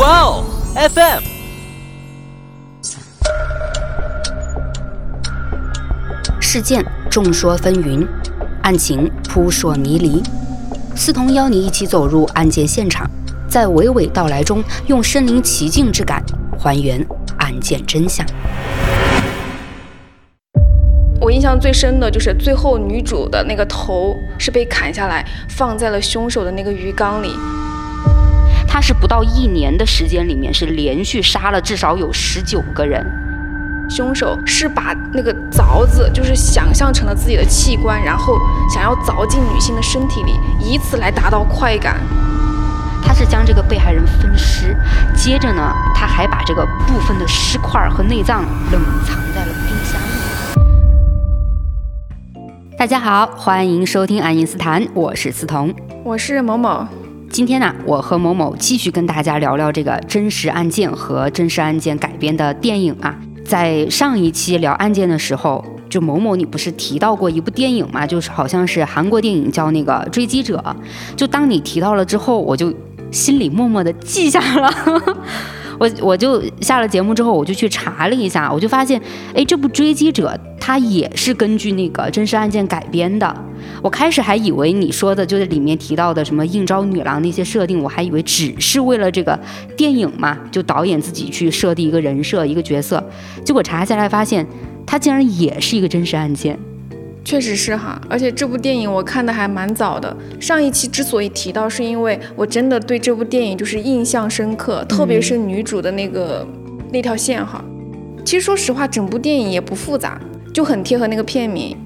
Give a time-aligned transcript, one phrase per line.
[0.00, 1.22] 哇哦，FM。
[6.40, 8.08] 事件众说纷纭，
[8.62, 10.22] 案情扑朔迷离。
[10.96, 13.06] 思彤邀你一起走入案件现场，
[13.46, 16.24] 在娓娓道来中，用身临其境之感
[16.58, 18.26] 还原案件真相。
[21.20, 27.34] 我印象最深的就是最后女主的那个头是被砍下来，放在了凶手的那个鱼缸里。
[28.80, 33.04] 他是不到一年的时间里面，是连续杀了至少有十九个人。
[33.90, 38.38] 凶手是把那个凿子，就是想象成了自己的器官，然后
[38.72, 42.00] 想要凿进女性的身体里，以此来达到快感。
[43.04, 44.74] 他是将这个被害人分尸，
[45.14, 50.06] 接着呢，他还把这个部分的尸块和内脏冷藏在了冰箱里。
[52.78, 56.88] 大家好，欢迎收听爱因斯坦，我是思彤，我是某某。
[57.30, 63.16] 今天呢，我和某某继续跟大家聊聊这个真实案件和真实案件改编的电影啊。
[63.44, 68.04] 在上一期聊案件的时候，就某某你不是提到过一部电影吗？
[68.04, 70.62] 就是好像是韩国电影叫那个《追击者》。
[71.16, 72.74] 就当你提到了之后，我就
[73.12, 74.68] 心里默默的记下了。
[75.80, 79.00] 我我就下了节目之后，我就去查了一下，我就发现，
[79.34, 80.28] 哎，这部《追击者》
[80.60, 83.34] 它也是根据那个真实案件改编的。
[83.80, 89.38] 我开始还以为你说的就是里面提到的什么应招女郎那些设定，我还以为只是为了这个
[89.74, 93.02] 电影嘛，就导演自己去设定一个人设一个角色。
[93.42, 94.46] 结果查下来发现，
[94.86, 96.58] 它竟然也是一个真实案件。
[97.22, 100.14] 确实是哈，而且这部电影我看的还蛮早的。
[100.40, 106.46] 上一期之所以提到，是因为我真的对这部电影就是印象深刻，特别是女主的那个
[106.90, 107.62] 那条线哈。
[108.24, 110.20] 其实说实话，整部电影也不复杂，
[110.52, 111.76] 就很贴合那个片名。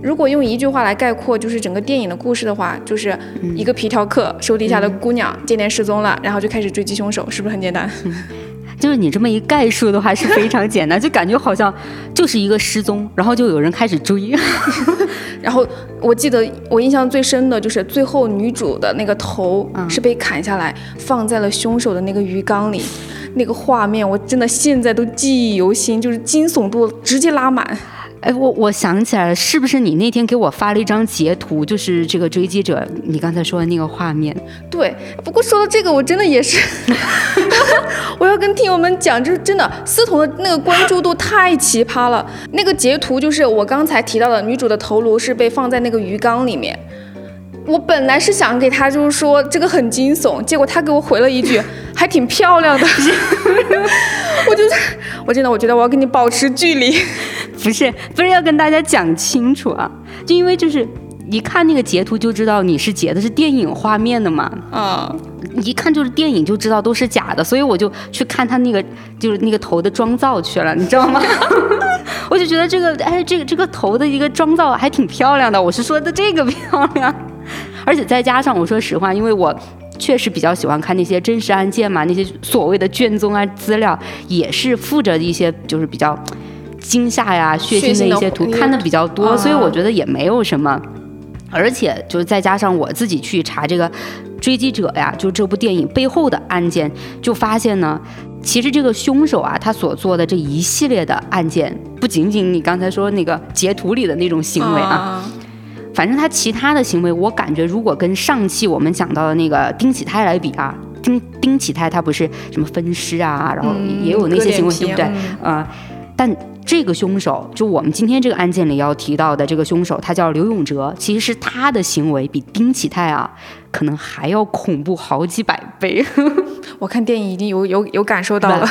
[0.00, 3.18] 如果用一句话来概括，就是整个电影的故事的话，就是
[3.56, 7.90] 一个皮条客手底下的姑娘渐渐失踪了，然后就开始追击凶手，是不是很简单？
[8.78, 11.72] 就是你这么一概述的话是非常简单， 就感觉好像
[12.14, 14.34] 就是一个失踪，然后就有人开始追。
[15.42, 15.66] 然后
[16.00, 22.82] 我记得我印象最深的就是最后女主的那个头是被砍下来，放在了凶手的那个鱼缸里，
[23.34, 27.78] 那个画面我真的现在都记忆犹新，就是惊悚度直接拉满。
[28.20, 34.36] 哎，我我想起来了，是不是你那天给我发了一张截图，就是这个追击者，你刚才说的那个画面？
[34.70, 36.58] 对，不过说到这个，我真的也是，
[38.18, 42.28] 我要跟听友们讲，就是真的，思彤的那个关注度太奇葩了。
[42.52, 46.78] 那个截图就是我刚才提到的，女主的头颅是被放在那个鱼缸里面。
[47.68, 51.60] 我本来是想给他就是说这个很惊悚，结果他给我回了一句
[51.94, 52.86] 还挺漂亮的，
[54.48, 54.64] 我就
[55.26, 56.96] 我真的我觉得我要跟你保持距离。
[57.62, 59.90] 不是不是要跟大家讲清楚啊，
[60.24, 60.86] 就因为就是
[61.28, 65.14] 一看那个截图就知道你是截的是电影画面的嘛，啊，
[65.62, 68.82] 一看就是电影就知道都是假的，所以我就去看他那个
[69.18, 71.20] 就是那个头的妆造去了，你知道吗？
[72.30, 77.14] 我就觉得这个哎这个这个头的一个妆造还挺漂亮的，我是说的这个 漂亮，
[77.84, 79.54] 而且再加上我说实话，因为我
[79.98, 86.18] 确实比较喜欢看那些真实案件嘛，那些所谓的卷宗啊资料也是附着一些就是比较。
[86.80, 90.80] 惊吓呀、血腥的一些图看的比较多，所以我觉得也没有什么。
[91.50, 93.90] 而且就是再加上我自己去查这个
[94.40, 96.90] 《追击者》呀，就这部电影背后的案件，
[97.20, 98.00] 就发现呢，
[98.42, 105.24] 其实这个凶手啊，他所做的这一系列的案件，不仅仅你刚才说那个截图里的那种行为啊，
[105.94, 113.72] 反正他其他的行为，我感觉如果跟上期我们讲到的那个丁启泰来比啊，丁丁启泰他不是什么分尸啊，然后
[114.02, 115.04] 也有那些行为，对不对？
[115.42, 115.68] 啊，
[116.16, 116.36] 但。
[116.68, 120.94] 这个凶手，就我们今天这个案件里要提到的这个凶手，他叫刘永哲。
[120.98, 123.30] 其实他的行为比丁启泰啊，
[123.70, 126.04] 可能还要恐怖好几百倍。
[126.78, 128.68] 我看电影已经有有有感受到了。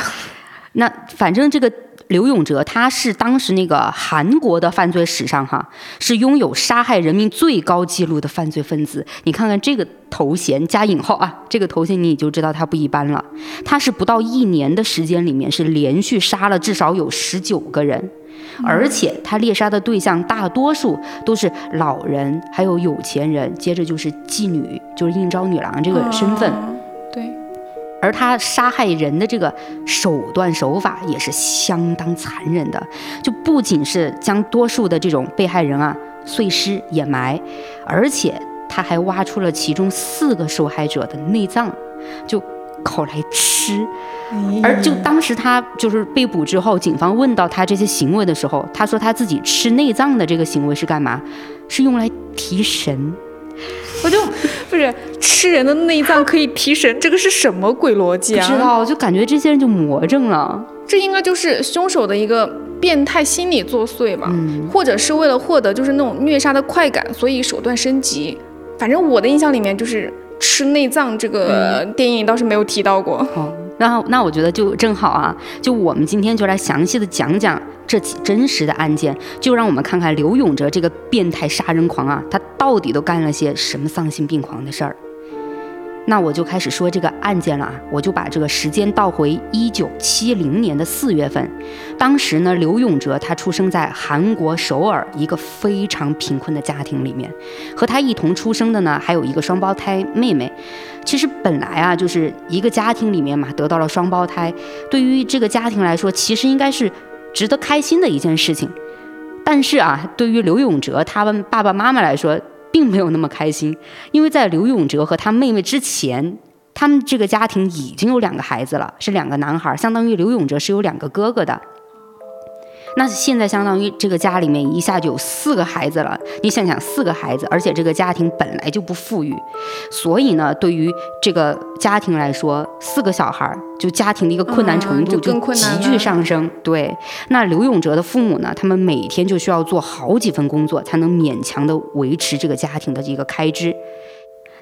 [0.74, 1.68] 那反正这个。
[2.08, 5.68] 刘永哲，他是当时那个韩国的犯罪史上哈，
[6.00, 9.06] 是拥有杀害人民最高纪录的犯罪分子。
[9.24, 13.24] 你看看这个头衔加引号啊，这个头衔你就知道他不一般了。
[13.64, 18.10] 他是不到一年的时间里面，是连续杀了至少有十九个人，
[18.64, 26.50] 而且他猎杀的对象大多数都是老人，还有有钱人，接着就是妓女，就是应招女郎这个身份。
[28.00, 29.52] 而他杀害人的这个
[29.86, 32.86] 手段手法也是相当残忍的，
[33.22, 37.40] 就不仅是将多数的这种被害人啊碎尸掩埋，
[37.86, 41.70] 而且他还挖出了其中四个受害者的内脏，
[42.26, 42.42] 就
[42.82, 43.86] 烤来吃。
[44.62, 51.20] 而就当时他就是被捕之后，警方问到他这些行为的时候，他说他自己吃内脏的这个行为是干嘛？
[51.68, 53.12] 是用来提神。
[54.68, 58.46] 不是吃人的内脏可以提神，这个是什么鬼逻辑啊？
[58.46, 60.62] 不知道，就感觉这些人就魔怔了。
[60.86, 62.46] 这应该就是凶手的一个
[62.80, 68.38] 变态心理作祟吧，嗯或者是为了获得就是那种虐杀的快感，所以手段升级。
[68.78, 73.18] 反正我的印象里面就是吃内脏这个电影倒是没有提到过。
[73.34, 84.94] 哦，那那我觉得就正好啊，就我们今天就来详细的讲讲这起真实的案件，就让我们看看刘永哲这个变态杀人狂啊，他到底都干了些什么丧心病狂的事儿。
[86.08, 91.46] 那我就开始说这个案件了啊，我就把这个时间倒回一九七零年的四月份，
[91.98, 97.30] 当时呢，刘永哲他出生在韩国首尔一个非常贫困的家庭里面，
[97.76, 100.50] 和他一同出生的呢还有一个双胞胎妹妹。
[101.04, 104.50] 其实本来啊，就是一个家庭里面嘛，得到了双胞胎，
[104.90, 106.90] 对于这个家庭来说，其实应该是
[107.34, 108.66] 值得开心的一件事情。
[109.44, 112.38] 但是啊，对于刘永哲他们爸爸妈妈来说，
[112.70, 113.76] 并没有那么开心，
[114.12, 116.38] 因为在刘永哲和他妹妹之前，
[116.74, 121.60] 他们这个家庭已经有两个孩子了，是两个男孩，相当于刘永哲是有两个哥哥的。
[122.98, 129.32] 那现在相当于这个家里面一下就有四个孩子了，你想想，四个孩子，而且这个家庭本来就不富裕，
[129.92, 130.92] 所以呢，对于
[131.22, 136.50] 这个家庭来说，四个小孩儿就家庭的一个困难程度就急剧上升。
[136.64, 136.92] 对，
[137.28, 143.72] 那刘永哲的父母呢，他们每天就需要做好几份工作，才能勉强的维持这个家庭的一个开支。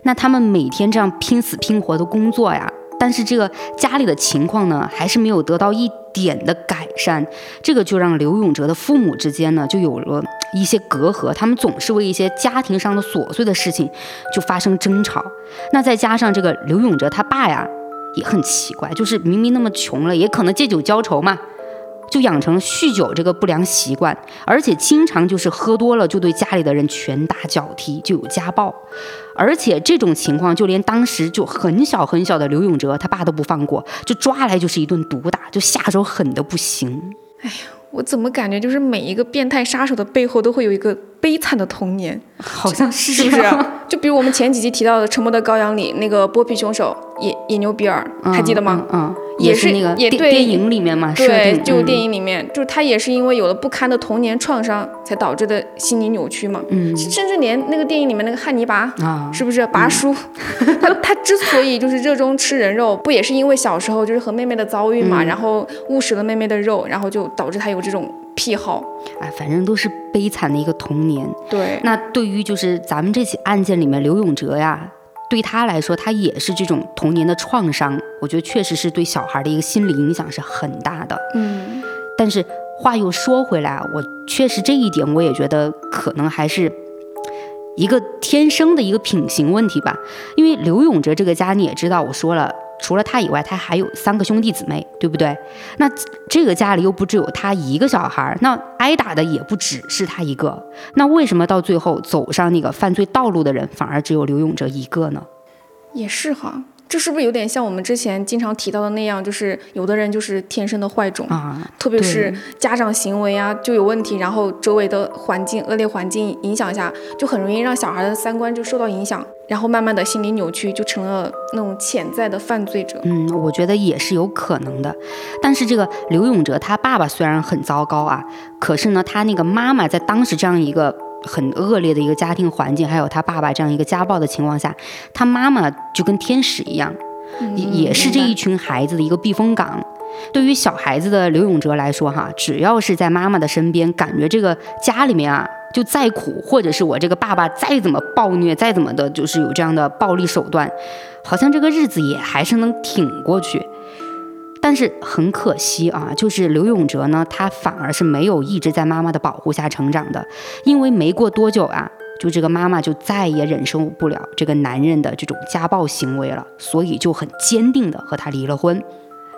[0.02, 7.26] 那他们每天这样拼死拼活的工作呀，但是这个家里的情况呢，还是没有得到一点的改善，
[7.62, 10.22] 这个就让刘永哲的父母之间呢，就有了
[10.54, 13.90] 一些隔阂，他们总是为一些家庭上的琐碎的事情
[14.34, 15.24] 就发生争吵。
[15.72, 17.68] 那再加上这个刘永哲他爸呀，
[18.16, 21.38] 也很奇怪，就是明明那么穷了，也可能借酒浇愁嘛。
[22.08, 28.72] 就养成了酗酒这个不良习惯，而且经常就是喝多了就对家里的人拳打脚踢，就有家暴。
[29.36, 37.14] 而且这种情况，就连当时就很小很小的刘永哲他爸都不放过，就抓来就是一顿毒打，就下手狠的不行。
[37.42, 37.56] 哎呀
[37.92, 43.42] 我怎么感觉就是每一个变态杀手的背后都会有一个悲惨的童年，好像是是不是？
[43.88, 48.84] 就比如我们前几集提到的《沉默的羔羊》里那个剥皮凶手野野牛比尔，还记得吗？
[48.92, 56.60] 嗯，嗯也是是那个也对电电影里面嘛，设对，定就电影，里面，就是他也是因为有了不堪的童年创伤，才导致的心理扭曲嘛。
[56.70, 60.12] 嗯甚至连那个电影里面那个汉尼拔，啊，是不是拔叔？
[60.82, 68.84] 他他之所以就是热衷吃人肉，不也是因为小时候就是和妹妹的遭遇嘛，嗯然后误食了妹妹的肉，然后就导致他有这种癖好。
[69.20, 71.28] 哎，反正都是悲惨的一个童年。
[71.50, 74.92] 对，那对于就是咱们这起案件里面刘永哲呀，
[75.28, 81.18] 对他来说，他也是这种童年的创伤，我觉得确实是对小孩的一个心理影响是很大的。
[81.34, 81.82] 嗯，
[82.16, 82.44] 但是
[82.78, 86.70] 话又说回来啊，我确实这一点我也觉得可能还是
[87.76, 89.96] 一个天生的一个品行问题吧。
[90.36, 95.36] 因为刘永哲这个家你也知道，我说了，除了他以外，他还有三个兄弟姊妹，对不对？
[95.78, 95.90] 那
[96.28, 100.62] 这个家里又不只有他一个小孩，那挨打的也不只是他一个。
[100.94, 105.22] 那为什么到最后走上那个犯罪道路的人反而只有刘永哲一个呢？
[105.94, 106.62] 也是哈。
[106.88, 123.00] 这是不是有点像我们之前经常提到的那样，就是有的人就是天生的坏种，啊，特别是家长行为啊就有问题，然后周围的环境恶劣环境影响下，就很容易让小孩的三观就受到影响，然后慢慢的心理扭曲，就成了那种潜在的犯罪者。
[123.04, 124.94] 嗯，我觉得也是有可能的。
[125.42, 128.24] 但是这个刘永哲他爸爸虽然很糟糕啊，
[128.60, 134.74] 可是呢，他那个妈妈在当时这样一个很恶劣的一个家庭环境，还有他爸爸这样一个家暴的情况下，
[135.12, 136.94] 他妈妈就跟天使一样，
[137.56, 139.84] 也也是这一群孩子的一个避风港。
[140.32, 150.70] 对于小孩子的刘永哲来说，哈，只要是在妈妈的身边，感觉这个家里面啊，就再苦，或者是我这个爸爸再怎么暴虐，再怎么的，就是有这样的暴力手段，
[151.22, 153.60] 好像这个日子也还是能挺过去。
[154.66, 160.26] 但是很可惜啊，就是刘永哲呢，他反而是没有一直在妈妈的保护下成长的，
[160.64, 168.82] 因为没过多久啊，就这个妈妈就再也忍受不了这个男人的这种家暴行为了，所以就很坚定的和他离了婚。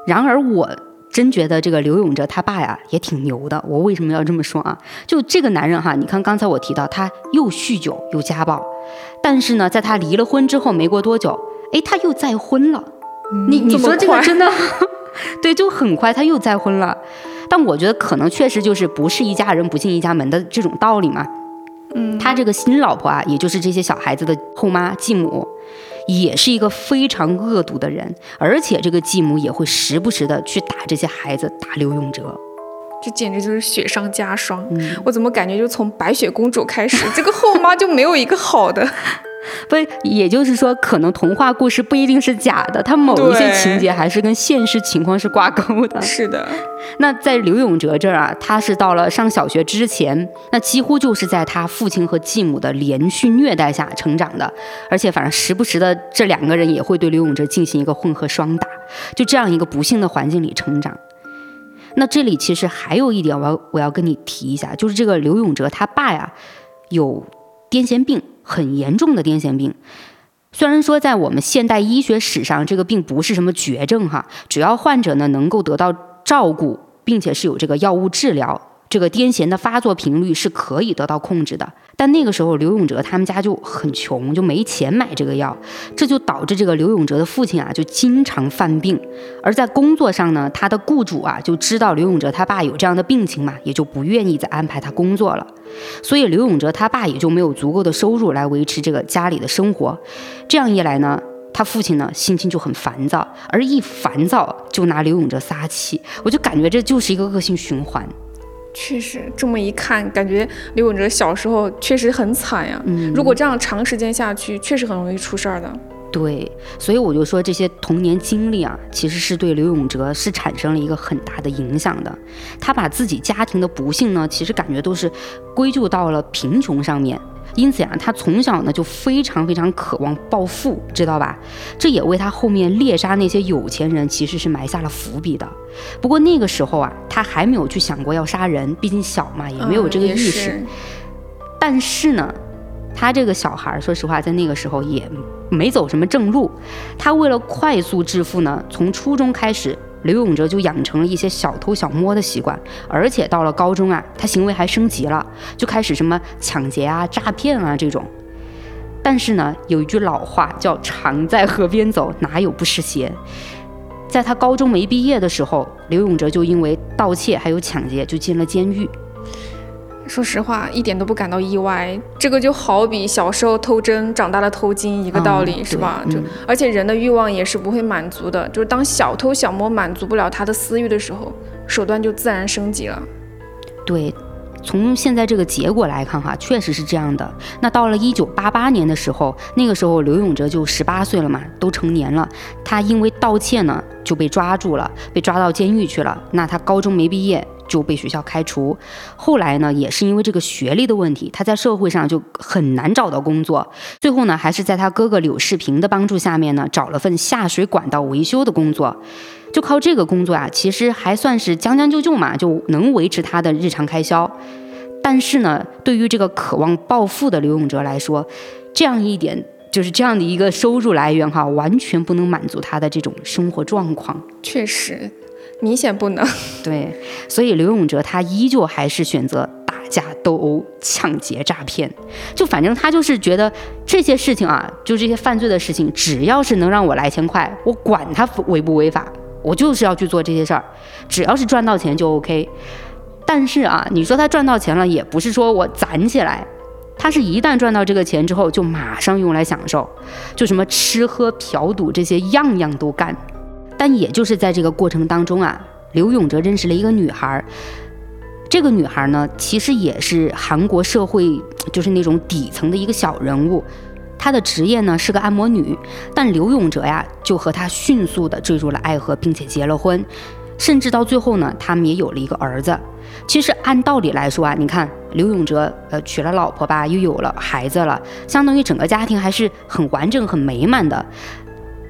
[0.06, 0.70] 然而我
[1.12, 3.62] 真觉得这个刘永哲他爸呀也挺牛的。
[3.68, 4.78] 我为什么要这么说啊？
[5.06, 8.64] 就这个男人哈，你看刚才我提到他又酗酒又家暴，
[9.22, 11.38] 但是呢，在他离了婚之后没过多久，
[11.74, 12.82] 哎，他又再婚了。
[13.50, 14.50] 你你说这个真的，
[15.42, 16.96] 对，就很快他又再婚了。
[17.50, 21.26] 但我觉得可能确实就是不是一家人不进一家门的这种道理嘛。
[21.94, 25.48] 嗯，他这个新老婆啊，也就是这些小孩子的后妈继母，
[26.06, 32.38] 也是一个非常恶毒的人，而且这个继母也会时不时的去打这些孩子，打刘永哲。
[33.02, 34.66] 这简直就是雪上加霜。
[34.70, 38.86] 嗯，我怎么感觉就从白雪公主开始，这个后妈就没有一个好的？
[39.68, 46.00] 不，也就是说，可能童话故事不一定是假的，它某一些情节还是跟现实情况是挂钩的。
[46.00, 46.48] 是的，
[46.98, 54.52] 那在刘永哲这儿啊，他是到了上小学之前，那几乎就是在他父亲和继母的连续虐待下成长的，
[54.90, 58.68] 而且反正时不时的这两个人也会对刘永哲进行一个混合双打，
[59.14, 60.96] 就这样一个不幸的环境里成长。
[61.96, 66.32] 那这里其实还有一点我要我要跟你提一下，就是这个刘永哲他爸呀
[66.90, 67.24] 有
[67.70, 69.74] 癫痫病，很严重的癫痫病。
[70.50, 81.70] 虽然说在我们现代医学史上，这个病不是什么绝症哈，只要患者呢能够得到照顾，并且是有这个药物治疗，这个癫痫的发作频率是可以得到控制的。
[82.00, 85.56] 但那个时候刘永哲他们家就很穷，就没钱买这个药，
[85.96, 88.96] 这就导致这个刘永哲的父亲啊就经常犯病。
[89.42, 95.44] 而在工作上呢，他的雇主啊就知道刘永哲他爸有这样的病情嘛，也就不愿意再安排他工作了。
[96.00, 99.98] 所以刘永哲他爸也就没有足够的收入来维持这个家里的生活。
[100.46, 101.20] 这样一来呢，
[101.52, 108.08] 他父亲呢心情就很烦躁，而一烦躁就拿刘永哲撒气，我就感觉这就是一个恶性循环。
[108.80, 112.80] 确实这么一看，感觉刘永哲小时候确实很惨呀。
[112.86, 115.68] 嗯如果这样长时间下去，确实很容易出事儿的。
[116.12, 122.18] 对，所以我就说这些童年经历啊，其实是对刘永哲是产生了一个很大的影响的。
[122.60, 125.10] 他把自己家庭的不幸呢，其实感觉都是
[125.56, 127.20] 归咎到了贫穷上面。
[127.58, 131.36] 因此呀、他从小呢就非常非常渴望暴富，知道吧？
[131.76, 135.44] 这也为他后面猎杀那些有钱人其实是埋下了伏笔的。
[136.00, 140.30] 不过那个时候啊，他还没有去想过要杀人，毕竟小嘛，也没有这个意识。
[140.30, 140.66] 是
[141.60, 142.32] 但是呢，
[142.94, 145.10] 他这个小孩儿，说实话，在那个时候也
[145.50, 146.48] 没走什么正路。
[146.96, 155.26] 他为了快速致富呢，从初中开始，刘永哲就养成了一些小偷小摸的习惯，而且到了高中啊，他行为还升级了，
[155.56, 158.04] 就开始什么抢劫啊、诈骗啊这种。
[159.02, 163.10] 但是呢，有一句老话叫“常在河边走，哪有不湿鞋”。
[164.08, 168.88] 在他高中没毕业的时候，刘永哲就因为盗窃还有抢劫就进了监狱。
[170.08, 171.96] 说实话，一点都不感到意外。
[172.18, 176.02] 这个就好比小时候偷针，长大了偷金一个道理，嗯是吧？
[176.10, 181.32] 就嗯而且人的欲望也是不会满足的，就是当小偷小摸满足不了他的私欲的时候，
[181.66, 183.00] 手段就自然升级了。
[183.86, 184.14] 对，
[184.62, 187.30] 从现在这个结果来看哈，确实是这样的。
[187.60, 192.28] 那到了一九八八年的时候，那个时候刘永哲就十八岁了嘛，都成年了。
[192.64, 196.20] 他因为盗窃呢就被抓住了，被抓到监狱去了。
[196.30, 197.46] 那他高中没毕业。
[197.68, 198.76] 就被学校开除，
[199.14, 203.70] 后来呢，也是因为这个学历的问题，他在社会上就很难找到工作。
[204.00, 208.96] 最后呢，还是在他哥哥柳世平的帮助下面呢，找了份下水管道维修的工作。
[209.52, 214.30] 就靠这个工作啊，其实还算是将将就就嘛，就能维持他的日常开销。
[215.02, 218.26] 但是呢，对于这个渴望暴富的刘永哲来说，
[218.74, 224.20] 这样一点就是这样的一个收入来源哈，完全不能满足他的这种生活状况。
[224.42, 225.10] 确实，
[225.60, 226.26] 明显不能。
[226.62, 226.94] 对，
[227.28, 231.90] 所以刘永哲他依旧还是选择打架斗殴、抢劫、诈骗，
[232.34, 233.52] 就反正他就是觉得
[233.86, 239.06] 这些事情啊，就这些犯罪的事情，只要是能让我来钱快，我管他违不违法，
[239.42, 240.64] 我就是要去做这些事儿，
[241.08, 242.48] 只要是赚到钱就 OK。
[243.26, 246.46] 但是啊，你说他赚到钱了，也不是说我攒起来。
[247.00, 249.88] 他是一旦赚到这个钱之后，就马上用来享受，
[250.34, 253.16] 就什么吃喝嫖赌这些样样都干。
[253.78, 255.58] 但也就是在这个过程当中啊，
[255.92, 257.42] 刘永哲认识了一个女孩。
[258.50, 261.40] 这个女孩呢，其实也是韩国社会
[261.72, 263.62] 就是那种底层的一个小人物。
[264.18, 265.78] 她的职业呢是个按摩女，
[266.14, 270.04] 但刘永哲呀就和她迅速的坠入了爱河，并且结了婚，
[270.58, 272.76] 甚至到最后呢，他们也有了一个儿子。
[273.26, 281.04] 其实按道理来说啊，你看刘永哲呃娶了老婆吧，又有了孩子了，相当于整个家庭还是很完整、很美满的。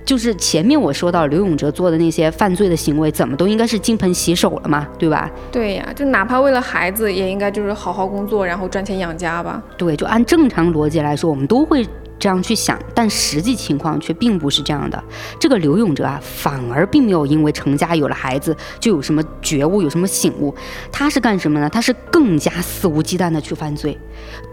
[0.09, 5.31] 就是前面我说到刘永哲做的那些犯罪的行为，怎么都应该是金盆洗手了嘛，对吧？
[5.53, 9.62] 对呀，就哪怕为了孩子，也应该就是好好工作，然后赚钱养家吧。
[9.77, 11.87] 对，就按正常逻辑来说，我们都会
[12.19, 15.05] 这样去想，但实际情况却并不是这样的。
[15.38, 20.55] 这个刘永哲啊，反而并没有因为成家有了孩子就有什么觉悟、有什么醒悟，
[20.91, 21.69] 他是干什么呢？
[21.69, 23.99] 他是更加肆无忌惮的去犯罪，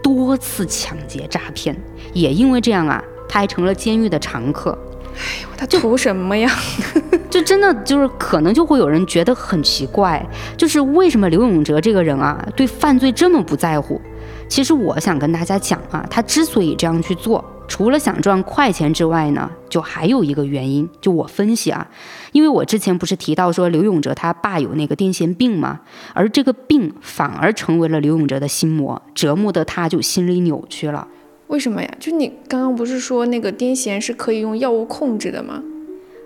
[0.02, 1.74] 多次抢劫、诈骗，
[2.12, 4.76] 也因为这样啊，他还成了监狱的常客。
[5.16, 6.50] 哎呦他图什么呀？
[7.28, 10.24] 就真的就是可能就会有人觉得很奇怪，
[10.56, 14.00] 就是为什么刘永哲这个人啊，对犯罪这么不在乎？
[14.48, 21.86] 其实我想跟大家讲啊，他之所以这样去做，除了想赚快钱之外呢，就还有一个原因，就我分析啊，
[22.32, 25.80] 因为我之前不是提到说刘永哲他爸有那个癫痫病吗？
[26.14, 31.08] 而这个病反而成为了刘永哲的心魔，折磨得他就心理扭曲了。
[31.48, 31.88] 为什么呀？
[32.00, 35.62] 就你刚刚不是说那个癫痫是可以用药物控制的吗？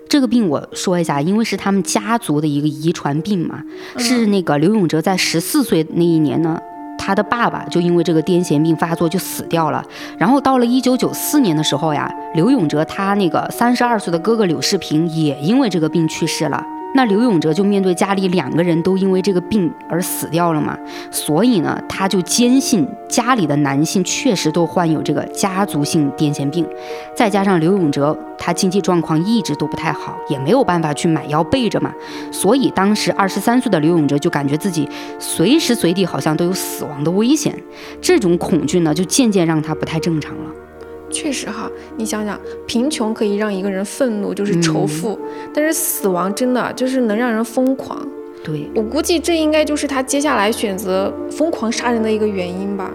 [0.09, 3.63] 这个病我说一下，因为是他们家族的一个遗传病嘛，
[3.97, 6.59] 是那个刘永哲在十四岁那一年呢，
[6.97, 9.85] 他的爸爸就因为这个癫痫病发作就死掉了。
[10.17, 16.65] 然后到了一九九四年的时候呀，刘永哲他那个三十二岁的哥哥柳世平也因为这个病去世了。
[16.93, 20.77] 那刘永哲就面对家里两个人都因为这个病而死掉了嘛，
[21.09, 26.67] 所以呢，他就坚信家里的男性确实都患有这个家族性癫痫病，
[27.15, 31.93] 再加上刘永哲他经济状况一直都不太好，也没有办法去买药备着嘛，
[32.31, 37.53] 所以当时二十三岁的刘永哲就感觉自己随时随地好像都有死亡的危险，
[38.01, 40.51] 这种恐惧呢，就渐渐让他不太正常了。
[41.11, 45.19] 确实哈，你想想，贫穷可以让一个人愤怒，就是仇富，
[45.53, 48.07] 但是死亡真的就是能让人疯狂。
[48.43, 52.89] 对我估计这应该就是他接下来选择疯狂杀人的一个原因吧。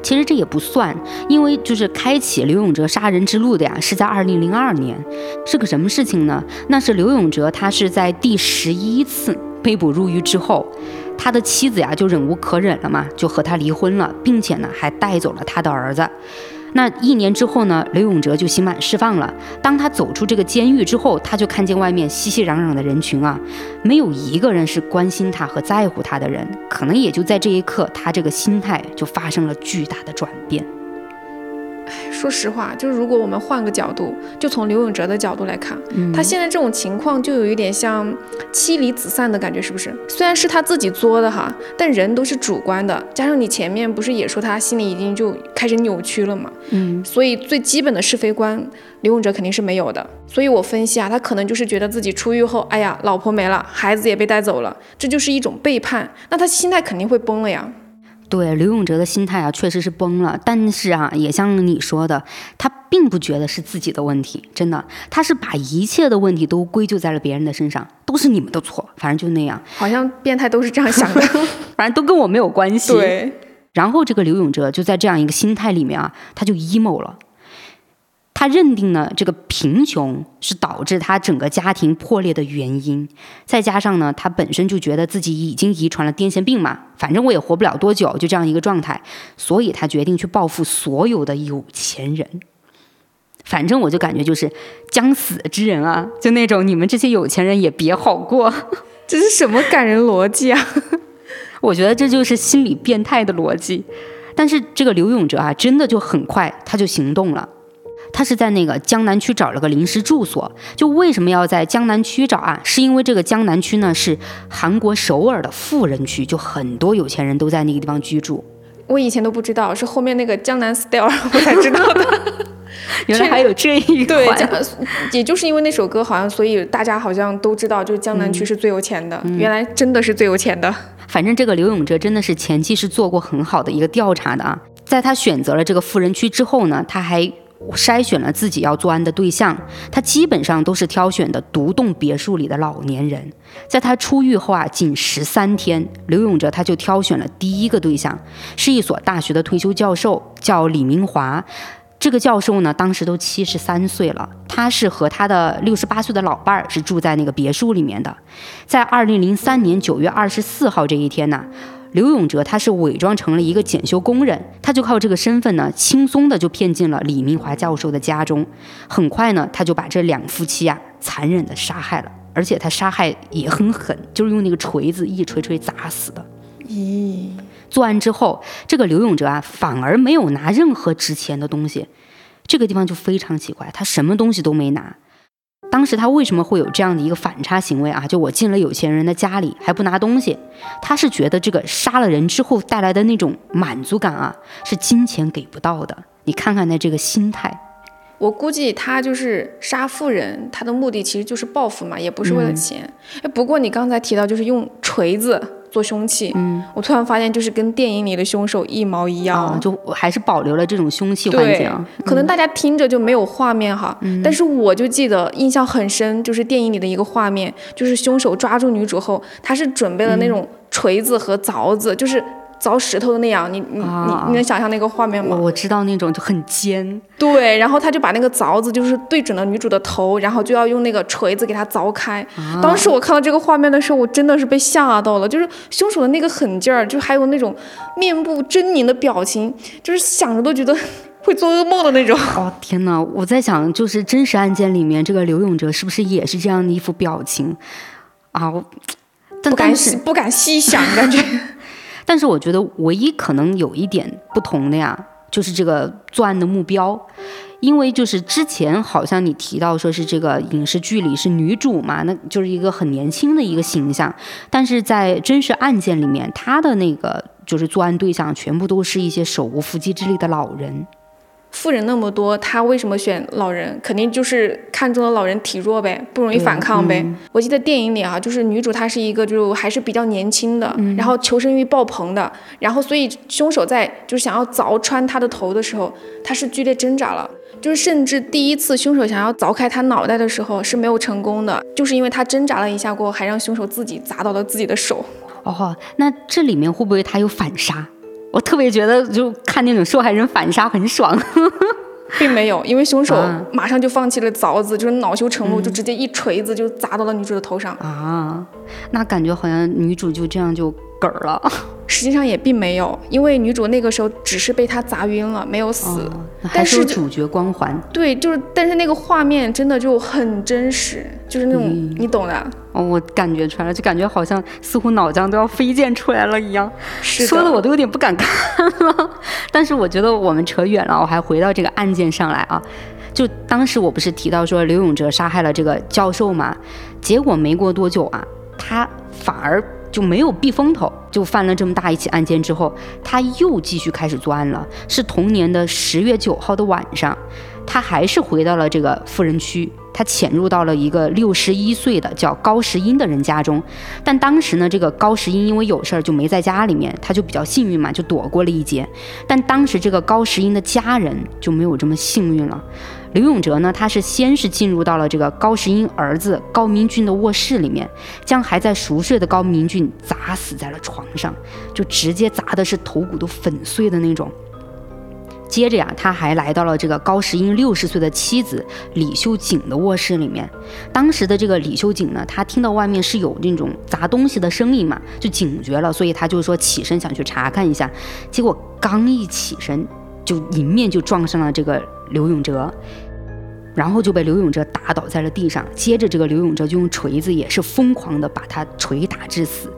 [0.00, 0.96] 其实这也不算，
[1.28, 4.96] 因为就是开启刘永哲杀人之路的呀，是在二零零二年，
[5.44, 6.42] 是个什么事情呢？
[6.68, 10.64] 那是刘永哲他是在第十一次被捕入狱之后，
[11.18, 16.08] 他的妻子呀就忍无可忍了嘛，就和他离婚了，并且呢还带走了他的儿子。
[16.72, 19.32] 那一年之后呢，刘永哲就刑满释放了。
[19.62, 23.38] 当他走出这个监狱之后，他就看见外面熙熙攘攘的人群啊，
[23.82, 26.46] 没有一个人是关心他和在乎他的人。
[26.68, 30.64] 可能也就在这一刻，他这个心态就发生了巨大的转变。
[32.10, 35.78] 说实话，就是如果我们换个角度，就从刘永哲的角度来看，
[36.14, 38.14] 他现在这种情况就有一点像
[38.52, 39.94] 妻离子散的感觉，是不是？
[40.08, 43.02] 虽然是他自己作的哈，但人都是主观的。
[43.14, 48.64] 加上你前面不是也说他心里已经就开始扭曲了嘛，嗯，所以最基本的是非观，
[49.02, 50.04] 刘永哲肯定是没有的。
[50.26, 57.70] 所以我分析啊，他可能就是觉得自己出狱后，哎呀，老婆没了，孩子也被带走了，这就是一种背叛，那他心态肯定会崩了呀。
[58.28, 60.38] 对刘永哲的心态啊，确实是崩了。
[60.44, 62.22] 但是啊，也像你说的，
[62.56, 69.60] 他并不觉得是自己的问题，真的，他是把一切的问题都归咎在了别人的身上，都是你们的错，反正就那样。
[69.76, 71.20] 好像变态都是这样想的，
[71.76, 72.92] 反正都跟我没有关系。
[72.92, 73.32] 对。
[73.74, 77.16] 然后这个刘永哲就在这样一个心态里面啊，他就 emo 了。
[78.38, 83.08] 他认定呢，这个贫穷是导致他整个家庭破裂的原因，
[83.44, 89.02] 再加上呢，他本身就觉得自己已经遗传了癫痫病嘛，反正我也活不了多久，就这样一个状态，
[89.36, 92.24] 所以他决定去报复所有的有钱人。
[93.44, 94.48] 反正我就感觉就是
[94.92, 98.54] 将死之人啊，就那种你们这些有钱人也别好过，
[99.08, 100.66] 这是什么感人逻辑啊？
[101.60, 103.84] 我觉得这就是心理变态的逻辑。
[104.36, 107.48] 但是这个刘永哲啊，真的就很快他就行动了。
[108.18, 112.60] 他是在那个江南区找了个临时住所，就为什么要在江南区找啊？
[112.64, 118.44] 是因为这个江南区呢是韩国首尔的富人区，就很多有钱人都在那个地方居住。
[118.88, 122.04] 我以前都不知道，是后面那个江南 style 我才知道的。
[123.06, 124.28] 原来还有这一 对，
[125.12, 129.22] 也就是因为那首歌，好像所以大家好像都知道，就是江南区是最有钱的。
[129.38, 130.74] 原来真的是最有钱的。
[131.06, 137.32] 反正这个刘永哲真的是前期是做过很好的一个调查的啊，在他选择了这个富人区之后呢，他还。
[137.72, 139.56] 筛选了自己要作案的对象，
[139.90, 143.32] 他基本上都是挑选的独栋别墅里的老年人。
[143.66, 148.16] 在他出狱后啊，仅十三天，刘永哲他就挑选了第一个对象，
[148.56, 151.44] 是一所大学的退休教授，叫李明华。
[151.98, 158.16] 这个教授呢，当时都七十三岁了，他是和他的六十八岁的老伴儿是住在那个别墅里面的。
[158.66, 161.44] 在二零零三年九月二十四号这一天呢。
[161.92, 168.46] 刘永哲他是伪装成了一个检修工人，他就靠这个身份呢，轻松的就骗进了李明华教授的家中。
[168.88, 176.24] 很快呢，他就把这两夫妻啊残忍的杀害了，而且他杀害也很狠，就是用那个锤子一锤锤砸死的。
[176.66, 177.28] 咦，
[177.70, 181.86] 作案之后，这个刘永哲啊反而没有拿任何值钱的东西，
[182.46, 184.94] 这个地方就非常奇怪，他什么东西都没拿。
[185.70, 188.06] 当时他为什么会有这样的一个反差行为啊？
[188.06, 190.36] 就我进了有钱人的家里还不拿东西，
[190.80, 195.96] 他是觉得这个杀了人之后带来的那种满足感啊，是金钱给不到的。
[196.24, 197.60] 你看看他这个心态，
[198.18, 202.90] 我估计他就是杀富人，他的目的其实就是报复嘛，也不是为了钱。
[203.22, 205.40] 哎，不过你刚才提到就是用锤子。
[205.70, 211.70] 做凶器，嗯，我突然发现，就是跟电影里的凶手一毛一样，就还是保留了这种凶器环节。
[212.04, 222.22] 可能大家听着就没有画面哈，但是我就记得印象很深，就是电影里的一个画面，就是凶手抓住女主后，他是准备了那种锤子和凿子，就是。
[222.60, 225.36] 凿石头的那样，你你你你能想象那个画面吗？
[225.36, 227.00] 我知道那种就很尖。
[227.18, 232.26] 对，然后他就把那个凿子就是对准了女主的头，然后就要用那个锤子给她凿开。
[232.62, 237.54] 当时我看到这个画面的时候，我真的是被吓到了，就是凶手的那个狠劲儿，就还有那种
[237.96, 240.76] 面部狰狞的表情，就是想着都觉得
[241.22, 242.18] 会做噩梦的那种。
[242.36, 243.00] 哦天哪！
[243.02, 247.56] 我在想，就是真实案件里面这个刘永哲是不是也是这样的一副表情
[248.32, 248.50] 啊？
[248.50, 248.64] 我
[249.42, 249.72] 但不敢
[250.04, 251.18] 不敢细想，感觉
[252.08, 254.98] 但是我觉得唯一可能有一点不同的呀，
[255.30, 256.98] 就是这个作案的目标，
[257.60, 264.14] 因为就是之前好像你提到说是这个影视剧里是女主嘛，那就是一个很年轻的一个形象，
[264.48, 270.86] 但是在真实案件里面，她的那个就是作案对象全部都是一些手无缚鸡之力的老人。
[271.50, 273.78] 富人那么多，他为什么选老人？
[273.82, 277.04] 肯定就是看中了老人体弱呗，不容易反抗呗。
[277.32, 287.28] 我记得电影里啊，就是女主她是一个就还是比较年轻的，然后求生欲爆棚的，然后所以凶手在就是想要凿穿她的头的时候，她是剧烈挣扎了。
[287.60, 295.04] 就是甚至第一次凶手想要凿开她脑袋的时候是没有成功的，就是因为她挣扎了一下过后，还让凶手自己砸到了自己的手。
[295.42, 297.88] 哦，那这里面会不会他有反杀？
[298.30, 301.18] 我特别觉得就看那种受害人反杀很爽。
[302.18, 307.74] 并没有，因为凶手啊马上就放弃了凿子，就是恼羞成怒，就直接一锤子就砸到了女主的头上。
[307.74, 308.46] 啊，
[308.92, 311.40] 那感觉好像女主就这样就嗝儿了。
[311.90, 316.02] 实际上也并没有，因为女主那个时候只是被他砸晕了，没有死。
[316.02, 317.76] 哦还但是主角光环。
[317.92, 322.50] 对，就是，但是那个画面真的就很真实，就是那种、嗯你懂的。
[322.72, 326.70] 哦，我感觉出来了，就感觉好像似乎脑浆都要飞溅出来了一样，
[327.02, 329.10] 是说的我都有点不敢 看了。
[329.50, 332.62] 但是我觉得我们扯远了，我还回到这个案件上来啊。
[333.12, 336.56] 就当时我不是提到说刘永哲杀害了这个教授嘛，
[337.00, 338.24] 结果没过多久啊，
[338.56, 342.72] 他反而就没有避风头，就犯了这么大一起案件之后，
[343.02, 344.66] 他又继续开始作案了。
[344.88, 347.16] 是同年的十月九号的晚上，
[347.66, 353.62] 他还是回到了这个富人区，他潜入到了一个六十一岁的叫高石英的人家中。
[354.04, 358.88] 但当时呢，这个高石英因为有事儿就没在家里面，他就比较幸运嘛，就躲过了一劫。
[359.26, 362.62] 但当时这个高石英的家人就没有这么幸运了。
[363.12, 367.88] 刘永哲呢，他是先是进入到了这个高石英儿子高明俊的卧室里面，
[368.24, 371.34] 将还在熟睡的高明俊砸死在了床上，
[371.72, 374.30] 就直接砸的是头骨都粉碎的那种。
[375.48, 380.48] 接着呀，他还来到了这个高石英六十岁的妻子李秀景的卧室里面。
[380.92, 387.90] 当时的这个李秀景呢，他听到外面是有那种砸东西的声音嘛，就警觉了，所以他就说起身想去查看一下。
[388.30, 389.88] 结果刚一起身，
[390.22, 392.72] 就迎面就撞上了这个刘永哲，
[393.74, 395.64] 然后就被刘永哲打倒在了地上。
[395.74, 399.72] 接着这个刘永哲就用锤子也是疯狂的把他捶打致死。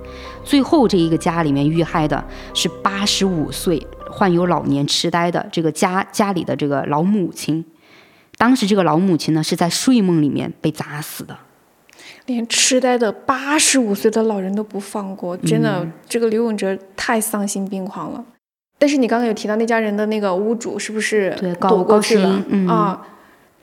[0.45, 7.65] 最后这一个家里面遇害的是八十五岁患有老年痴呆的这个家家里的这个老母亲。
[8.39, 11.37] 当时这个老母亲呢是在睡梦里面被砸死的。
[12.27, 18.25] 连痴呆的八十五岁的老人都不放过，真的，嗯这个刘永哲太丧心病狂了。
[18.81, 22.43] 但是你刚刚有提到那家人的那个屋主是不是对高躲过去了？
[22.49, 23.07] 嗯啊，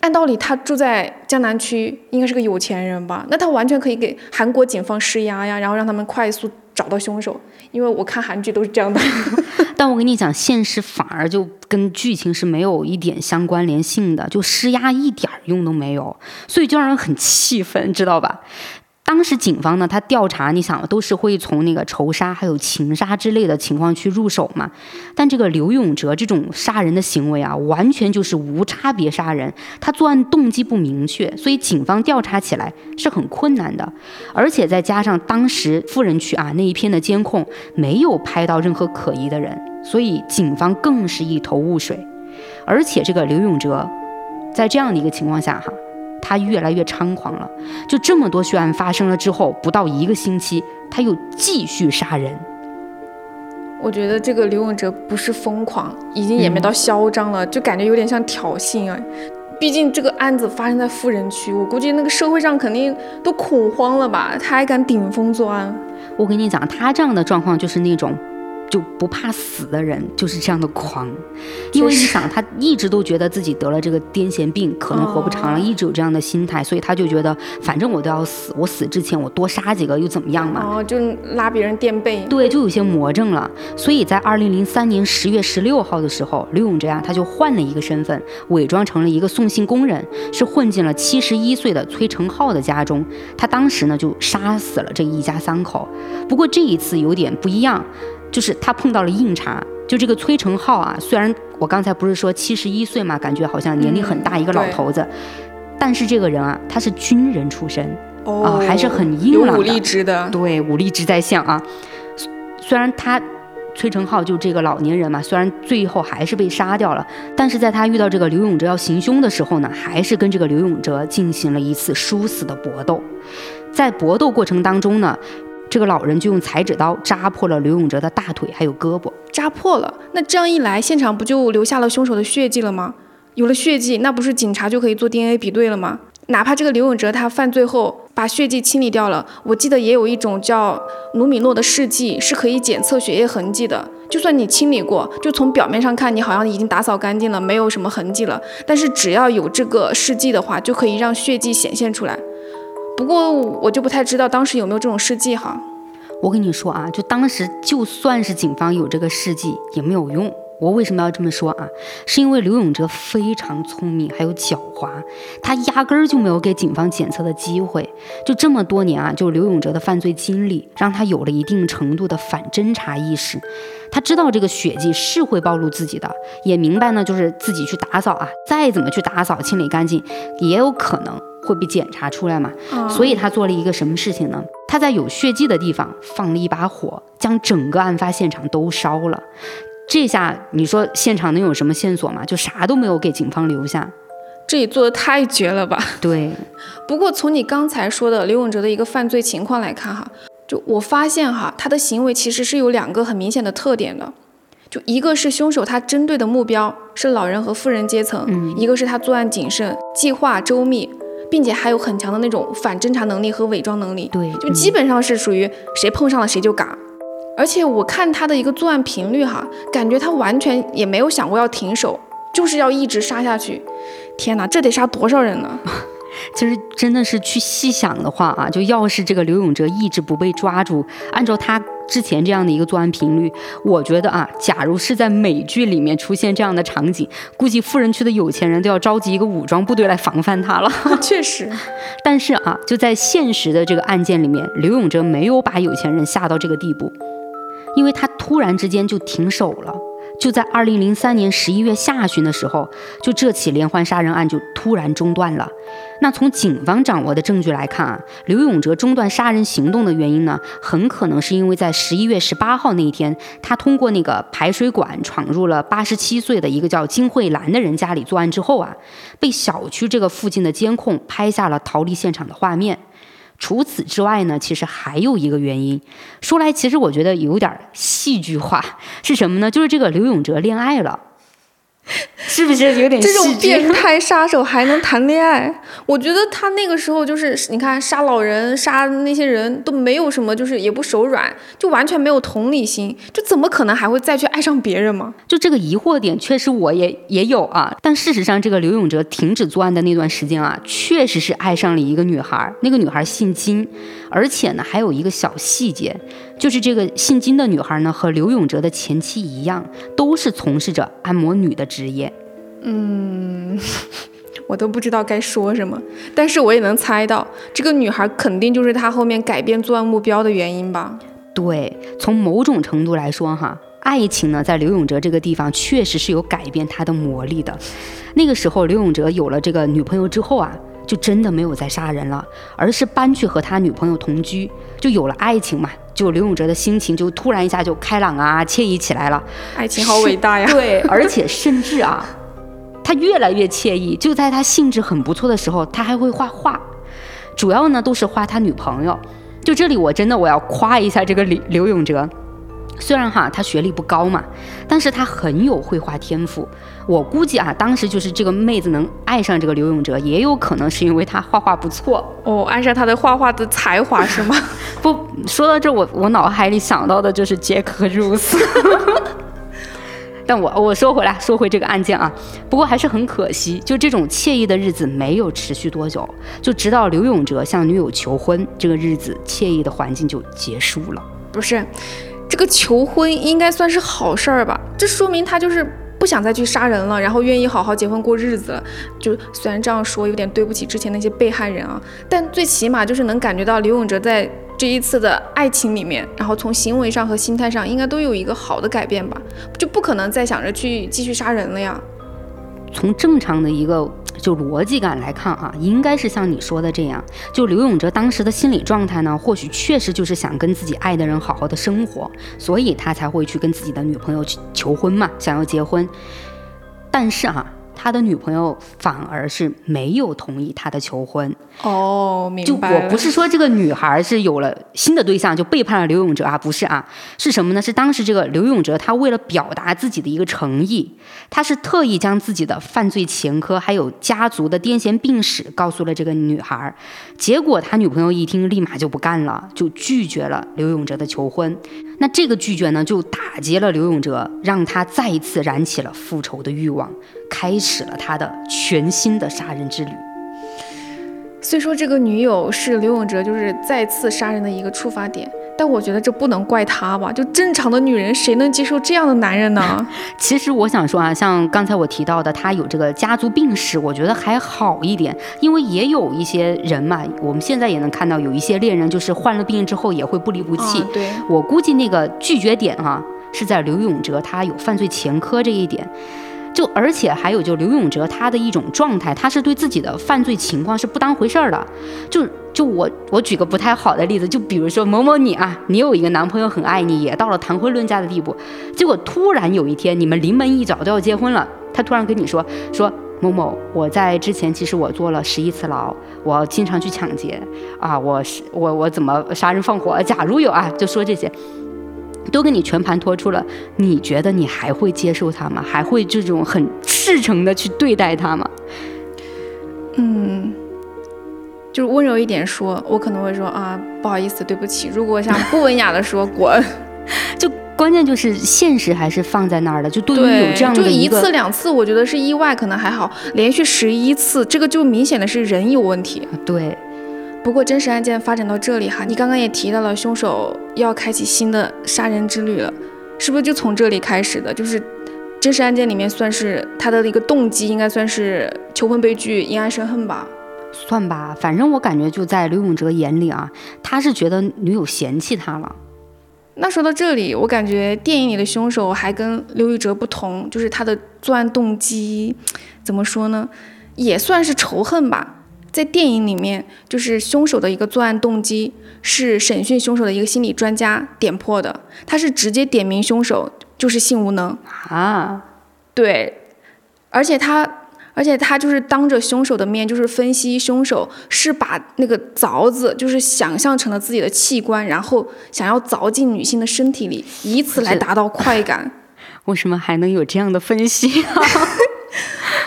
[0.01, 3.25] 按道理他住在江南区，应该是个有钱人吧？
[3.31, 7.41] 那他完全可以给韩国警方施压呀，然后让他们快速找到凶手。
[7.71, 9.01] 因为我看韩剧都是这样的。
[9.75, 16.15] 但我跟你讲，现实反而就跟剧情是没有一点相关联性的，就施压一点儿用都没有，
[16.47, 18.41] 所以就让人很气愤，知道吧？
[19.07, 24.69] 当时警方呢，他调查，你想都是会从那个仇杀还有情杀之类的情况去入手嘛。
[25.15, 33.93] 但这个刘永哲这种杀人的行为啊，完全就是无差别杀人，他作案动机不明确，所以警方调查起来是很困难的。
[34.33, 41.97] 而且再加上当时富人区啊那一片的监控没有拍到任何可疑的人，所以警方更是一头雾水。
[42.65, 43.89] 而且这个刘永哲，
[44.53, 45.71] 在这样的一个情况下哈，
[46.21, 47.49] 他越来越猖狂了。
[47.87, 52.37] 就这么多血案发生了之后，不到一个星期，他又继续杀人。
[53.81, 58.99] 我觉得这个刘永哲不是疯狂，已经演变到嚣张了，就感觉有点像挑衅啊。
[59.59, 64.35] 毕竟这个案子发生在富人区，我估计那个社会上肯定都恐慌了吧？
[64.39, 65.75] 他还敢顶风作案？
[66.15, 68.15] 我跟你讲，他这样的状况就是那种。
[68.69, 71.07] 就不怕死的人就是这样的狂，
[71.73, 80.77] 因为你想，他一直都觉得自己得了这个癫痫病，可能活不长了，哦一直有这样的心态，所以他就觉得反正我都要死，我死之前我多杀几个又怎么样嘛？
[80.77, 80.97] 哦，就
[81.35, 82.25] 拉别人垫背。
[82.29, 83.49] 对，就有些魔怔了。
[83.75, 93.05] 所以在二零零三年十月十六号的时候，刘永哲啊，他就换了一个身份，伪装成了一个送信工人，是混进了七十一岁的崔成浩的家中。
[93.37, 95.87] 他当时呢就杀死了这一家三口。
[96.27, 97.83] 不过这一次有点不一样，
[98.31, 99.63] 就是他碰到了硬茬。
[99.87, 105.07] 就这个崔成浩啊，虽然我刚才不是说七十一岁嘛，感觉好像年龄很大一个老头子，
[105.79, 107.89] 但是这个人啊，他是军人出身。
[108.25, 110.29] 哦，还是很硬朗的力值的。
[110.29, 111.61] 对，武力值在线啊。
[112.17, 112.29] 虽
[112.67, 113.21] 虽然他
[113.73, 123.01] 崔成浩就这个老年人嘛，虽然最后还是被杀掉了，但是在他遇到这个刘永哲要行凶的时候呢，还是跟这个刘永哲进行了一次殊死的搏斗。
[123.71, 125.17] 在搏斗过程当中呢，
[125.69, 129.11] 这个老人就用裁纸刀扎破了刘永哲的大腿还有胳膊。
[129.31, 132.95] 扎破了，那这样一来，现场不就留下了凶手的血迹了吗？
[133.35, 135.99] 有了血迹，那不是警察就可以做 DNA 比对了吗？
[136.29, 140.81] 哪怕这个刘永哲他犯罪后把血迹清理掉了，我记得也有一种叫
[141.13, 143.87] 努米诺的试剂是可以检测血液痕迹的。
[144.09, 152.17] 就算你清理过，就从表面上看你好像已经打扫干净了，没有什么痕迹了，但是只要有这个试剂的话，就可以让血迹显现出来。
[152.97, 155.61] 不过我就不太知道当时有没有这种试剂哈。
[156.23, 160.33] 我跟你说啊，就当时就算是警方有这个试剂也没有用。
[160.59, 161.67] 我为什么要这么说啊？
[162.07, 164.89] 是因为刘永哲非常聪明，还有狡猾，
[165.43, 167.87] 他压根儿就没有给警方检测的机会。
[168.25, 173.39] 就这么多年啊，就刘永哲的犯罪经历，让他有了一定程度的反侦查意识。
[173.91, 176.09] 他知道这个血迹是会暴露自己的，
[176.43, 180.03] 也明白呢，就是自己去打扫啊，再怎么去打扫清理干净，
[180.39, 182.51] 也有可能会被检查出来嘛。
[182.89, 184.43] 所以他做了一个什么事情呢？
[184.67, 189.23] 他在有血迹的地方放了一把火，将整个案发现场都烧了。
[189.89, 192.25] 这下你说现场能有什么线索吗？
[192.25, 193.89] 就啥都没有给警方留下，
[194.45, 195.81] 这也做的太绝了吧？
[196.01, 196.31] 对。
[196.87, 200.05] 不过从你刚才说的刘永哲的一个犯罪情况来看，哈，
[200.45, 204.11] 就我发现哈，他的行为其实是有两个很明显的特点的，
[204.69, 210.89] 就一个是凶手他针对的目标是老人和富人阶层，一个是他作案谨慎、计划周密，
[211.29, 216.77] 并且还有很强的那种反侦查能力和伪装能力，对，就基本上是属于谁碰上了谁就嘎。
[217.37, 221.99] 而且我看他的一个作案频率哈，感觉他完全也没有想过要停手，
[222.33, 223.61] 就是要一直杀下去。
[224.17, 225.59] 天哪，这得杀多少人呢？
[226.35, 233.31] 其实真的是去细想的话啊，就要是这个刘永哲一直不被抓住，按照他之前这样的一个作案频率，
[233.63, 240.69] 我觉得啊，假如是在美剧里面出现这样的场景，估计富人区的有钱人都要召集一个武装部队来防范他了。
[241.01, 241.49] 确实，
[242.03, 246.91] 但是啊，就在现实的这个案件里面，刘永哲没有把有钱人吓到这个地步。
[247.75, 249.71] 因为他突然之间就停手了，
[250.19, 252.67] 就在二零零三年十一月下旬的时候，
[253.03, 255.47] 就这起连环杀人案就突然中断了。
[256.01, 268.75] 那从警方掌握的证据来看啊，刘永哲中断杀人行动的原因呢，很可能是因为在十一月十八号那一天，他通过那个排水管闯入了八十七岁的一个叫金慧兰的人家里作案之后啊，
[269.19, 272.77] 被小区这个附近的监控拍下了逃离现场的画面。
[273.37, 275.79] 除此之外呢，其实还有一个原因，
[276.21, 278.63] 说来其实我觉得有点戏剧化，
[279.03, 279.51] 是什么呢？
[279.51, 280.99] 就是这个刘永哲恋爱了。
[282.17, 285.61] 是不是有点这种变态杀手还能谈恋爱？
[285.85, 295.13] 我觉得他那个时候就是，你看杀老人、杀那些人都没有什么，就是也不手软，就完全没有同理心，就怎么可能还会再去爱上别人吗？
[295.27, 297.73] 就这个疑惑点，确实我也也有啊。
[297.81, 303.65] 但事实上，这个刘永哲停止作案的那段时间啊，确实是爱上了一个女孩，那个女孩姓金，
[304.09, 305.95] 而且呢还有一个小细节。
[306.37, 309.65] 就是这个姓金的女孩呢，和刘永哲的前妻一样，
[309.95, 312.13] 都是从事着按摩女的职业。
[312.61, 313.59] 嗯，
[314.47, 315.81] 我都不知道该说什么，
[316.13, 320.99] 但是我也能猜到，这个女孩肯定就是他后面改变作案目标的原因吧？
[321.33, 327.57] 对，从某种程度来说，哈，爱情呢，在刘永哲这个地方确实是有改变他的魔力的。
[328.13, 330.55] 那个时候，刘永哲有了这个女朋友之后啊。
[330.87, 335.69] 就真的没有再杀人了，而是搬去和他女朋友同居，就有了爱情嘛。
[335.93, 339.21] 就刘永哲的心情就突然一下就开朗啊，惬意起来了。
[339.55, 340.47] 爱情好伟大呀！
[340.49, 342.05] 对，而且甚至啊，
[342.83, 343.95] 他越来越惬意。
[343.97, 346.59] 就在他兴致很不错的时候，他还会画画，
[347.35, 348.97] 主要呢都是画他女朋友。
[349.43, 352.07] 就这里，我真的我要夸一下这个刘刘永哲。
[352.79, 354.23] 虽然哈他学历不高嘛，
[354.67, 356.47] 但是他很有绘画天赋。
[356.85, 364.35] 我估计啊，当时就是这个妹子能爱上这个刘永哲，也有可能是因为他画画不错哦，爱上他的画画的才华是吗？
[364.81, 368.37] 不，说到这，我我脑海里想到的就是杰克·鲁斯。
[370.25, 372.11] 但我我说回来，说回这个案件啊，
[372.49, 376.07] 不过还是很可惜，就这种惬意的日子没有持续多久，
[376.41, 381.01] 就直到刘永哲向女友求婚，这个日子惬意的环境就结束了。
[381.31, 381.65] 不是。
[382.37, 384.61] 这个求婚应该算是好事儿吧？
[384.77, 385.65] 这说明他就是
[385.97, 388.63] 不想再去杀人了，然后愿意好好结婚过日子了。
[388.99, 399.19] 就虽然这样说有点对不起之前那些被害人啊，但最起码就是能感觉到刘永哲在这一次的爱情里面，然后从行为上和心态上应该都有一个好的改变吧？
[399.57, 401.81] 就不可能再想着去继续杀人了呀。
[402.77, 407.03] 从正常的一个就逻辑感来看啊，应该是像你说的这样。
[407.33, 415.89] 就刘永哲当时的心理状态呢，或许确实就是想跟自己爱的人好好的生活，所以他才会去跟自己的女朋友去求婚嘛，想要结婚。
[416.91, 417.51] 但是啊。
[417.77, 422.69] 他的女朋友反而是没有同意他的求婚哦，明白。
[422.69, 426.83] 就我不是说这个女孩是有了新的对象就背叛了刘永哲啊，不是啊，
[427.19, 427.61] 是什么呢？
[427.61, 430.91] 是当时这个刘永哲他为了表达自己的一个诚意，
[431.29, 436.75] 他是特意将自己的犯罪前科还有家族的癫痫病史告诉了这个女孩，
[437.17, 441.55] 结果他女朋友一听立马就不干了，就拒绝了刘永哲的求婚。
[441.99, 446.91] 那这个拒绝呢，就打击了刘永哲，让他再一次燃起了复仇的欲望。
[447.29, 449.91] 开始了他的全新的杀人之旅。
[451.39, 457.11] 虽说这个女友是刘永哲就是再次杀人的一个触发点，但我觉得这不能怪他吧？
[457.11, 459.87] 就正常的女人谁能接受这样的男人呢？
[460.17, 470.83] 其实我想说啊，像刚才我提到的，他有这个家族病史，我觉得还好一点，因为也有一些人嘛，我们现在也能看到有一些恋人就是患了病之后也会不离不弃。
[470.91, 475.87] 对，我估计那个拒绝点哈是在刘永哲他有犯罪前科这一点。
[476.57, 481.67] 就而且还有就刘永哲他的一种状态，他是对自己的犯罪情况是不当回事儿的。
[482.09, 488.35] 就就我我举个不太好的例子，就比如说某某你啊，你有一个男朋友很爱你，也到了谈婚论嫁的地步，
[488.75, 492.43] 结果突然有一天你们临门一脚都要结婚了，他突然跟你说
[492.73, 497.39] 说某某，我在之前其实我坐了十一次牢，我经常去抢劫
[497.79, 500.01] 啊，我是我我怎么杀人放火？
[500.01, 501.31] 假如有啊，就说这些。
[502.31, 503.45] 都给你全盘托出了，
[503.77, 505.63] 你觉得你还会接受他吗？
[505.65, 508.49] 还会这种很赤诚的去对待他吗？
[509.95, 510.53] 嗯，
[511.73, 514.89] 就是温柔一点说，我可能会说啊，不好意思，对不起。
[514.93, 516.63] 如果像不文雅的说，滚。
[517.39, 519.89] 就关键就是现实还是放在那儿的。
[519.89, 523.09] 就对于有这样的一次两次，我觉得是意外，可能还好。
[523.33, 526.27] 连续十一次，这个就明显的是人有问题。
[526.45, 526.77] 对。
[527.47, 532.73] 不过真实案件发展到这里哈，你刚刚也提到了凶手要开启新的杀人之旅了，
[533.17, 534.53] 是不是就从这里开始的？
[534.53, 534.83] 就是
[535.39, 540.27] 真实案件里面算是他的一个动机，应该算是求婚悲剧，因爱生恨吧？
[540.73, 543.49] 算吧，反正我感觉就在刘永哲眼里啊，
[543.81, 545.73] 他是觉得女友嫌弃他了。
[546.55, 552.35] 那说到这里，我感觉电影里的凶手还跟刘宇哲不同，就是他的作案动机
[552.83, 553.47] 怎么说呢？
[553.95, 555.35] 也算是仇恨吧。
[555.71, 564.57] 在电影里面，就是凶手的一个作案动机是审讯凶手的一个心理专家点破的，他是直接点名凶手就是性无能
[564.89, 565.45] 啊，
[565.93, 566.41] 对，
[567.09, 578.91] 而且他，而且他就是当着凶手的面，就是分析凶手是把那个凿子就是想象成了自己的器官，然后想要凿进女性的身体里，以此来达到快感。
[579.45, 581.41] 为什么还能有这样的分析啊？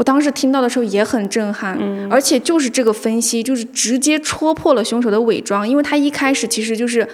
[0.00, 1.78] 我当时听到的时候也很震撼，
[2.10, 7.06] 而且就是这个分析，就是直接戳破了凶手的伪装，因为他一开始其实就是。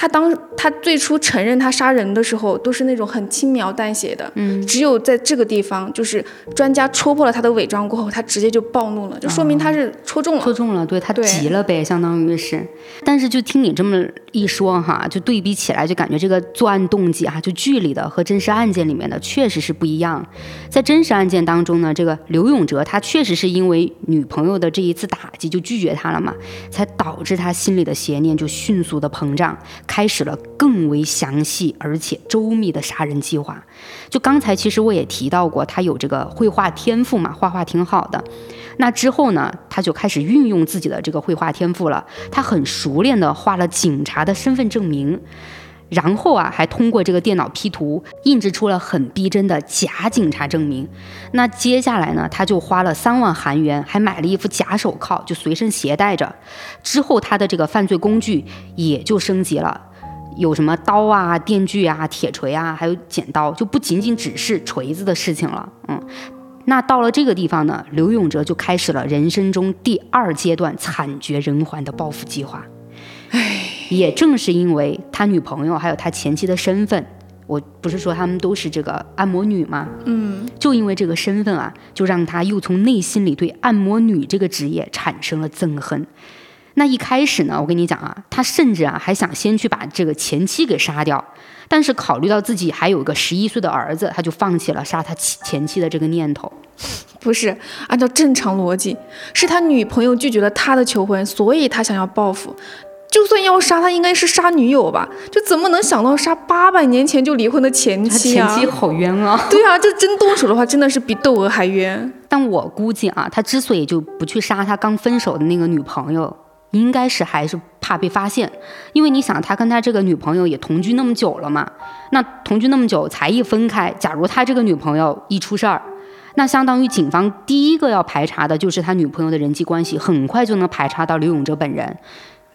[0.00, 4.30] 他当他最初承认他杀人的时候，都是那种很轻描淡写的。
[4.36, 10.40] 嗯，只有在这个地方，就是专家戳破了他的伪装过后，他直接就暴怒了，就说明他是戳中了。
[10.44, 12.64] 戳中了，对他急了呗，相当于是。
[13.04, 20.24] 但是就听你这么一说哈，就对比起来，就感觉这个作案动机啊，就剧里的和真实案件里面的确实是不一样。
[20.70, 26.32] 在真实案件当中呢，这个刘永哲他确实是因为女朋友的这一次打击就拒绝他了嘛，
[26.70, 29.58] 才导致他心里的邪念就迅速的膨胀。
[29.88, 33.64] 开始了更为详细而且周密的杀人计划。
[34.08, 38.22] 就刚才其实我也提到过，他有这个绘画天赋嘛，画画挺好的。
[38.76, 42.06] 那之后呢，他就开始运用自己的这个绘画天赋了。
[42.30, 45.20] 他很熟练的画了警察的身份证明，
[45.88, 50.86] 然后啊，还通过这个电脑 P 图印制出了很逼真的假警察证明。
[51.32, 56.34] 那接下来呢，他就花了三万韩元，还买了一副假手铐，就随身携带着。
[56.82, 58.44] 之后他的这个犯罪工具
[58.76, 59.80] 也就升级了。
[60.36, 65.68] 有什么刀啊、电锯啊、铁锤啊，还有剪刀，就不仅仅只是锤子的事情了。
[65.88, 66.00] 嗯，
[66.66, 72.62] 那到了这个地方呢，刘永哲就开始了人生中第二阶段惨绝人寰的报复计划。
[73.90, 77.06] 唉，也正是因为他女朋友还有他前妻的身份，
[77.46, 79.88] 我不是说他们都是这个按摩女吗？
[80.04, 86.06] 嗯，就因为这个身份啊，就让他又从内心里对按摩女这个职业产生了憎恨。
[86.74, 91.24] 那一开始呢，我跟你讲啊，他甚至啊还想先去把这个前妻给杀掉，
[91.66, 96.52] 但是考虑到自己还有个十一岁的儿子，他就放弃了杀他前妻的这个念头。
[97.18, 97.56] 不是
[97.88, 98.96] 按照正常逻辑，
[99.34, 102.54] 是他女朋友拒绝了他的求婚，所以他想要报复。
[103.10, 105.08] 就算要杀他，应该是杀女友吧？
[105.30, 108.48] 就怎么能想到杀八百年前就离婚的前他妻啊？
[108.48, 109.40] 前妻好冤啊！
[109.48, 112.12] 对啊，这真动手的话，真的是比窦娥还冤。
[112.28, 116.36] 但我估计啊，他之所以就不去杀他刚分手的那个女朋友，
[116.72, 118.52] 应该是还是怕被发现，
[118.92, 121.66] 因为你想，他跟他这个女朋友也同居那么久了嘛，
[122.12, 125.80] 那同居那么久才一分开，假如他这个女朋友一出事儿，
[126.34, 131.96] 那相当于警方第一个要排查的就是他女朋友的人际关系，很快就能排查到刘永哲本人，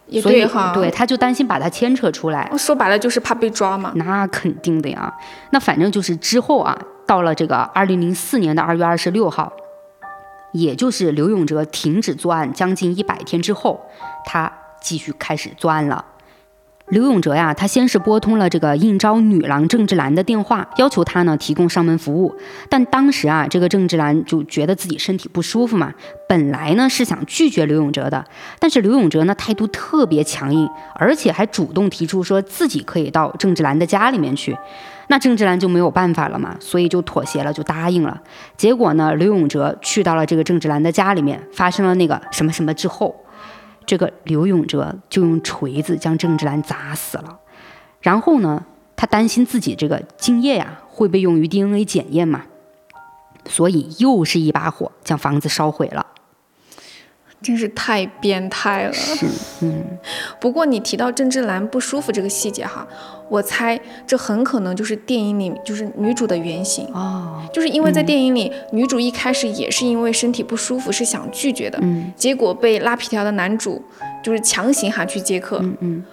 [0.06, 3.92] 也所以对哈，对，他就担心把他牵扯出来，说白了就是怕被抓嘛。
[3.96, 5.12] 那肯定的呀。
[5.50, 9.52] 那反正就是之后啊，到了这个二零零四年的二月二十六号，
[10.52, 13.80] 也就是刘永哲停止作案将近一百天之后，
[14.24, 16.04] 他继续开始作案了。
[16.90, 22.34] 刘永哲呀，他先是拨通了这个应招女郎郑志兰的电话，要求她呢提供上门服务。
[22.68, 25.94] 但当时啊，这个郑志兰就觉得自己身体不舒服嘛，
[26.28, 28.22] 本来呢是想拒绝刘永哲的，
[28.58, 34.54] 但是刘永哲呢态度特别强硬，而且还主动提出说自己可以到郑志兰的家里面去。
[35.08, 38.20] 那郑志兰就没有办法了嘛，所以就妥协了，就答应了。
[38.58, 43.14] 结果呢，刘永哲去到了这个郑志兰的家里面，发生了那个什么什么之后，
[43.86, 47.40] 这个刘永哲就用锤子将郑志兰砸死了。
[48.00, 48.64] 然后呢，
[48.96, 52.42] 他担心自己这个精液呀会被用于 DNA 检验嘛，
[53.46, 56.06] 所以又是一把火将房子烧毁了。
[57.44, 58.92] 真是太变态了。
[58.92, 59.26] 是，
[59.60, 59.84] 嗯，
[60.40, 62.86] 不过你提到郑志兰不舒服这个细节哈，
[63.28, 73.80] 我猜这很可能就是电影里就是女主的原型，哦，就是因为在电影里、女主一开始也是因为身体不舒服是想拒绝的，嗯结果被拉皮条的男主
[74.22, 75.58] 就是强行喊去接客。
[75.62, 76.04] 嗯嗯，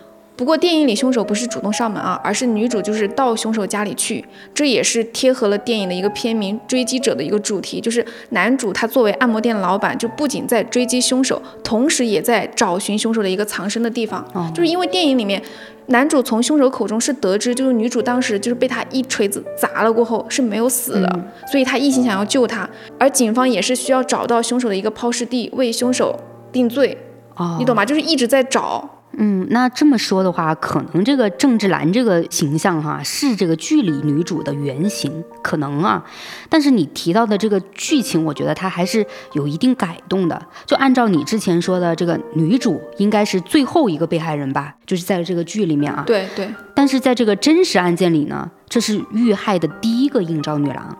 [0.41, 4.25] 不过电影里凶手不是主动上门啊，而是女主就是到凶手家里去，
[4.55, 14.27] 这也是贴合了电影的一个片名《追击者》的一个主题，就是男主他作为按摩店老板，就不仅在追击凶手，同时也在找寻凶手的一个藏身的地方。
[14.33, 15.39] 哦就是因为电影里面。
[15.87, 22.67] 男主从凶手口中是得知，就是女主当时就是被他一锤子砸了过后是没有死的，嗯所以他一心想要救她，
[22.97, 26.17] 而警方也是需要找到凶手的一个抛尸地，为凶手
[26.51, 26.97] 定罪，
[27.35, 27.85] 哦，你懂吗？
[27.85, 28.89] 就是一直在找。
[29.17, 36.03] 嗯，那这么说的话，可能这个郑志兰这个形象哈、是这个剧里女主的原型，可能啊。
[36.49, 40.41] 但是你提到的这个剧情，我觉得它还是有一定改动的。
[40.65, 44.73] 就按照你之前说的，这个女主应该是最后一个被害人吧？
[44.85, 46.03] 就是在这个剧里面啊。
[46.07, 50.97] 对对，但是在这个真实案件里呢，这是遇害的第一个应召女郎。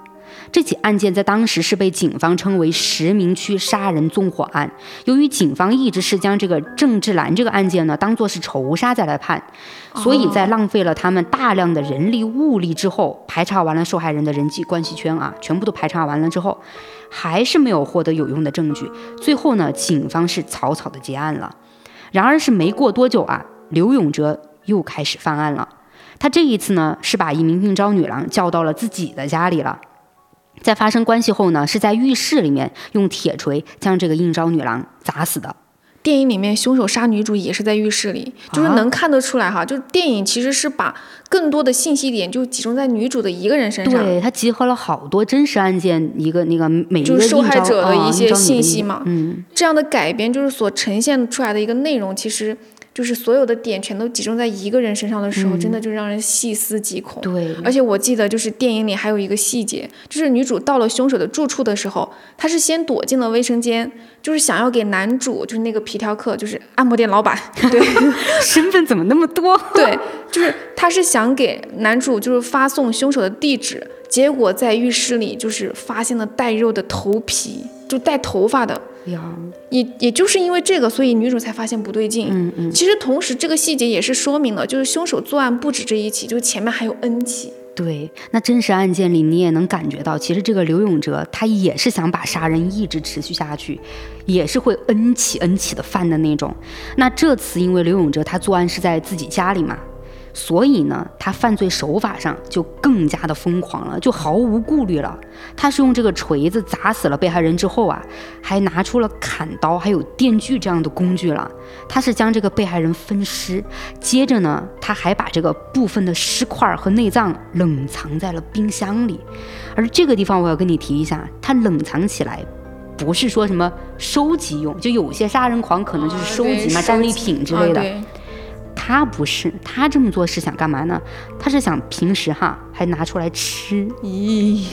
[0.51, 4.69] 这起案件在当时是被警方称为石明区杀人纵火案。
[5.05, 9.41] 由于警方一直是将这个郑志兰这个案件呢当做是仇杀再来判，
[9.95, 16.59] 所以在浪费了他们大量的人力物力之后，排查完了受害人的人际关系圈啊，全部都排查完了之后，
[17.09, 18.91] 还是没有获得有用的证据。
[19.21, 21.55] 最后呢，警方是草草的结案了。
[22.11, 25.67] 然而是没过多久啊，刘永哲又开始犯案了。
[26.19, 29.79] 他这一次呢，是把一名应招女郎叫到了自己的家里了。
[30.61, 35.55] 在发生关系后呢，是在浴室里面用铁锤将这个应招女郎砸死的。
[36.03, 40.95] 电影里面凶手杀女主也是在浴室里，就是啊能看得出来哈，就是电影其实是把
[41.29, 49.03] 更多的信息点就集中在女主的一个人身上，对，它集合了好多真实案件，一个那个每一个应招害者的啊一些信息嘛。
[49.05, 52.57] 嗯，这样的改编就是所呈现出来的一个内容，其实
[52.93, 57.21] 就是所有的点全都集中在一个人身上的时候，真的就让人细思极恐。
[57.21, 63.89] 对，而且我记得，就是电影里还有一个细节，就是女主到了凶手的住处的时候，她是先躲进了卫生间，
[64.21, 67.37] 就是想要给男主，就是那个皮条客，就是按摩店老板，
[67.71, 67.81] 对
[68.43, 69.57] 身份怎么那么多？
[69.73, 69.97] 对，
[70.29, 78.81] 就是她是想给男主就是发送凶手的地址，结果在浴室里就是发现了带肉的头皮，就带头发的，呀，
[79.69, 82.27] 也也就是因为这个，所以女主才发现不对劲。
[82.29, 87.51] 嗯嗯，其实同时这个细节也是说明了，就是凶手作案不止这一起，就是前面还有 N 起。
[87.73, 93.79] 对，那真实案件里你也能感觉到，其实这个刘永哲他也是想把杀人一直持续下去，
[94.25, 96.53] 也是会 N 起 N 起的犯的那种。
[96.97, 99.79] 那这次因为刘永哲他作案是在自己家里嘛，
[100.33, 105.17] 所以呢，他犯罪手法上就更加的疯狂了，就毫无顾虑了。
[105.55, 108.01] 他是用这个锤子砸死了被害人之后啊，
[108.41, 111.49] 还拿出了砍刀还有电锯这样的工具了。
[111.87, 113.63] 他是将这个被害人分尸，
[113.99, 119.19] 接着呢，他还把这个部分的尸块和内脏冷藏在了冰箱里。
[119.75, 122.43] 而这个地方我要跟你提一下，它冷藏起来。
[122.97, 127.83] 不是说什么收集用，就有些杀人狂可能就是收集嘛，战利品之类的。
[128.83, 130.99] 他不是，他这么做是想干嘛呢？
[131.39, 133.87] 他是想平时哈还拿出来吃。
[134.01, 134.65] 咦，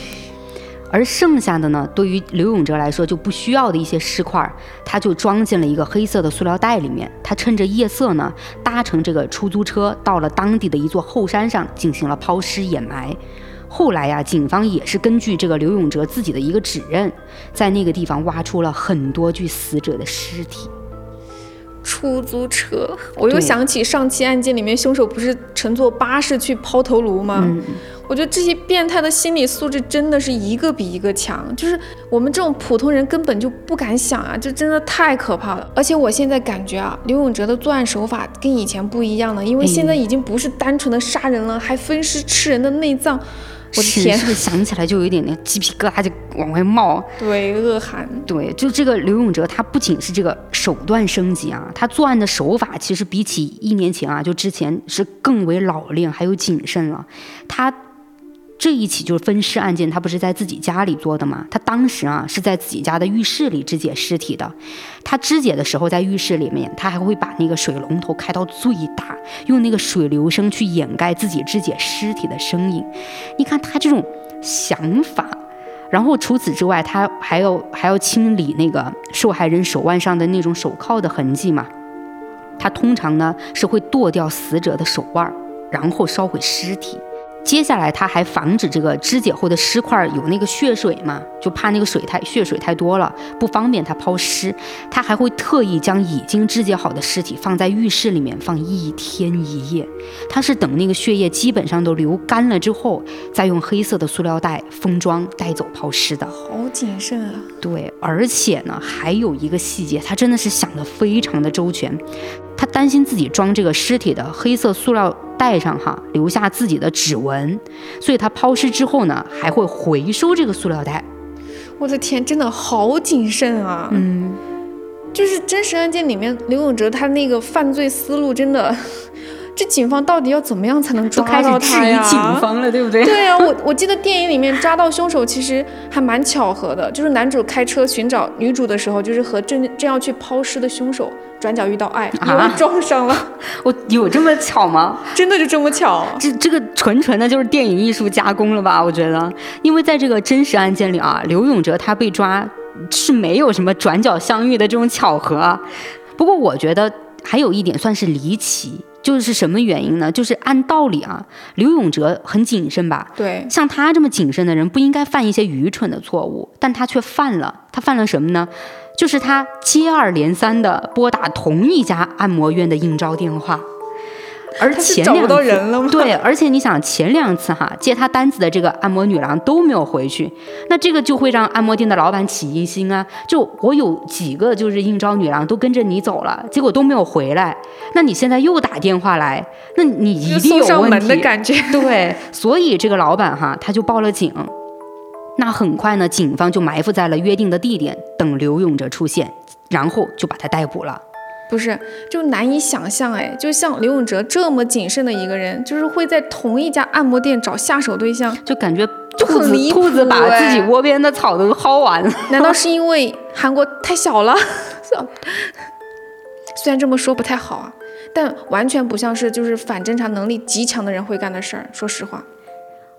[0.91, 4.51] 而剩下的呢，对于刘永哲来说就不需要的一些尸块，
[4.83, 7.13] 他就装进了一个黑色的塑料袋里面。
[7.23, 8.33] 他趁着夜色呢，
[8.65, 13.15] 搭乘这个出租车到了当地的一座后山上，进行了抛尸掩埋。
[13.69, 17.13] 后来呀，警方也是根据这个刘永哲自己的一个指认，
[17.53, 20.71] 在那个地方挖出了很多具死者的尸体。
[21.89, 27.49] 出租车，我又想起上期案件里面凶手不是乘坐巴士去抛头颅吗？
[28.07, 31.81] 我觉得这些变态的心理素质真的是一个比一个强，就是
[32.11, 35.71] 我们这种普通人根本就不敢想啊，这真的太可怕了。
[35.75, 43.19] 而且我现在感觉啊，刘永哲的作案手法跟以前不一样了，因为现在已经不是单纯的杀人了，还分尸吃人的内脏。
[43.77, 47.05] 我的天，是不是想起来就有一点点鸡皮疙瘩就往外冒？
[47.19, 48.09] 对，恶寒。
[48.27, 57.05] 对，就这个刘永哲，他不仅是这个手段升级啊，他作案的手法其实比起一年前啊，就之前是更为老练还有谨慎了。
[57.49, 57.73] 他。
[58.59, 61.47] 这一起就是分尸案件，他不是在自己家里做的吗？
[61.49, 64.53] 他当时啊是在自己家的浴室里肢解尸体的。
[65.05, 72.85] 他肢解的时候在浴室里面，他还会把那个水龙头开到最大，用那个水流声去掩盖自己肢解尸体的声音。
[73.39, 74.05] 你看他这种
[74.43, 75.25] 想法，
[75.89, 81.65] 然后除此之外，他还要还要清理那个受害人手腕上的那种手铐的痕迹嘛。
[82.59, 85.33] 他通常呢是会剁掉死者的手腕，
[85.71, 86.99] 然后烧毁尸体。
[87.49, 94.55] 接下来，他还防止这个肢解后的尸块有那个血水嘛，就怕那个水太血水太多了，不方便他抛尸。
[94.91, 99.89] 他还会特意将已经肢解好的尸体放在浴室里面放一天一夜。
[100.29, 106.27] 他是等那个血液基本上都流干了之后，再用黑色的塑料袋封装带走抛尸的。
[106.27, 107.35] 好谨慎啊！
[107.63, 111.99] 对，而且呢，还有一个细节，他真的是想的非常的周全。
[112.59, 115.17] 他担心自己装这个尸体的黑色塑料。
[115.39, 117.61] 袋上哈，留下自己的指纹，
[118.01, 121.05] 所以他抛尸之后呢，还会回收这个塑料袋。
[121.79, 123.89] 我的天，真的好谨慎啊！
[123.93, 124.33] 嗯，
[125.13, 128.75] 就是真实案件里面刘永哲他那个犯罪思路真的。
[129.59, 132.01] 这警方到底要怎么样才能抓到他呀？
[132.05, 133.05] 警方了，对不对？
[133.05, 143.29] 对呀，我我记得电影里面抓到凶手其实还蛮巧合的，就是男主开车寻找女主的时候，就是和正正要去抛尸的凶手转角遇到爱，因为撞上了。
[143.65, 144.99] 我有这么巧吗？
[145.13, 146.07] 真的就这么巧？
[146.21, 148.81] 这这个纯纯的就是电影艺术加工了吧？
[148.81, 149.33] 我觉得，
[149.63, 152.49] 因为在这个真实案件里啊，刘永哲他被抓
[152.93, 155.59] 是没有什么转角相遇的这种巧合。
[156.17, 156.89] 不过我觉得
[157.25, 158.85] 还有一点算是离奇。
[159.03, 160.11] 就是什么原因呢？
[160.11, 161.25] 就是按道理啊，
[161.55, 163.07] 刘永哲很谨慎吧？
[163.17, 167.63] 对，像他这么谨慎的人不应该犯一些愚蠢的错误，但他却犯了。
[167.73, 168.47] 他犯了什么呢？
[168.99, 173.61] 就是他接二连三的拨打同一家按摩院的应招电话。
[174.61, 180.33] 而前两次 对，而且你想前两次哈接他单子的这个按摩女郎都没有回去，
[180.69, 183.07] 那这个就会让按摩店的老板起疑心啊。
[183.29, 187.57] 就我有几个就是应招女郎都跟着你走了，结果都没有回来，
[187.95, 189.45] 那你现在又打电话来，
[189.77, 191.09] 那你一定有问题。
[191.09, 191.55] 的感觉。
[191.73, 194.33] 对，所以这个老板哈他就报了警。
[195.41, 199.33] 那很快呢，警方就埋伏在了约定的地点等刘永哲出现，
[199.71, 201.01] 然后就把他逮捕了。
[201.49, 201.79] 不是，
[202.11, 208.87] 就难以想象哎，就像刘永哲这么谨慎的一个人，就是会在同一家按摩店找下手对象，就感觉
[209.17, 212.13] 就很离谱，兔子把自己窝边的草都薅完了。
[212.31, 214.35] 难道是因为韩国太小了？
[216.57, 217.73] 虽然这么说不太好啊，
[218.13, 221.69] 但完全不像是就是反侦查能力极强的人会干的事儿。
[221.73, 222.25] 说实话，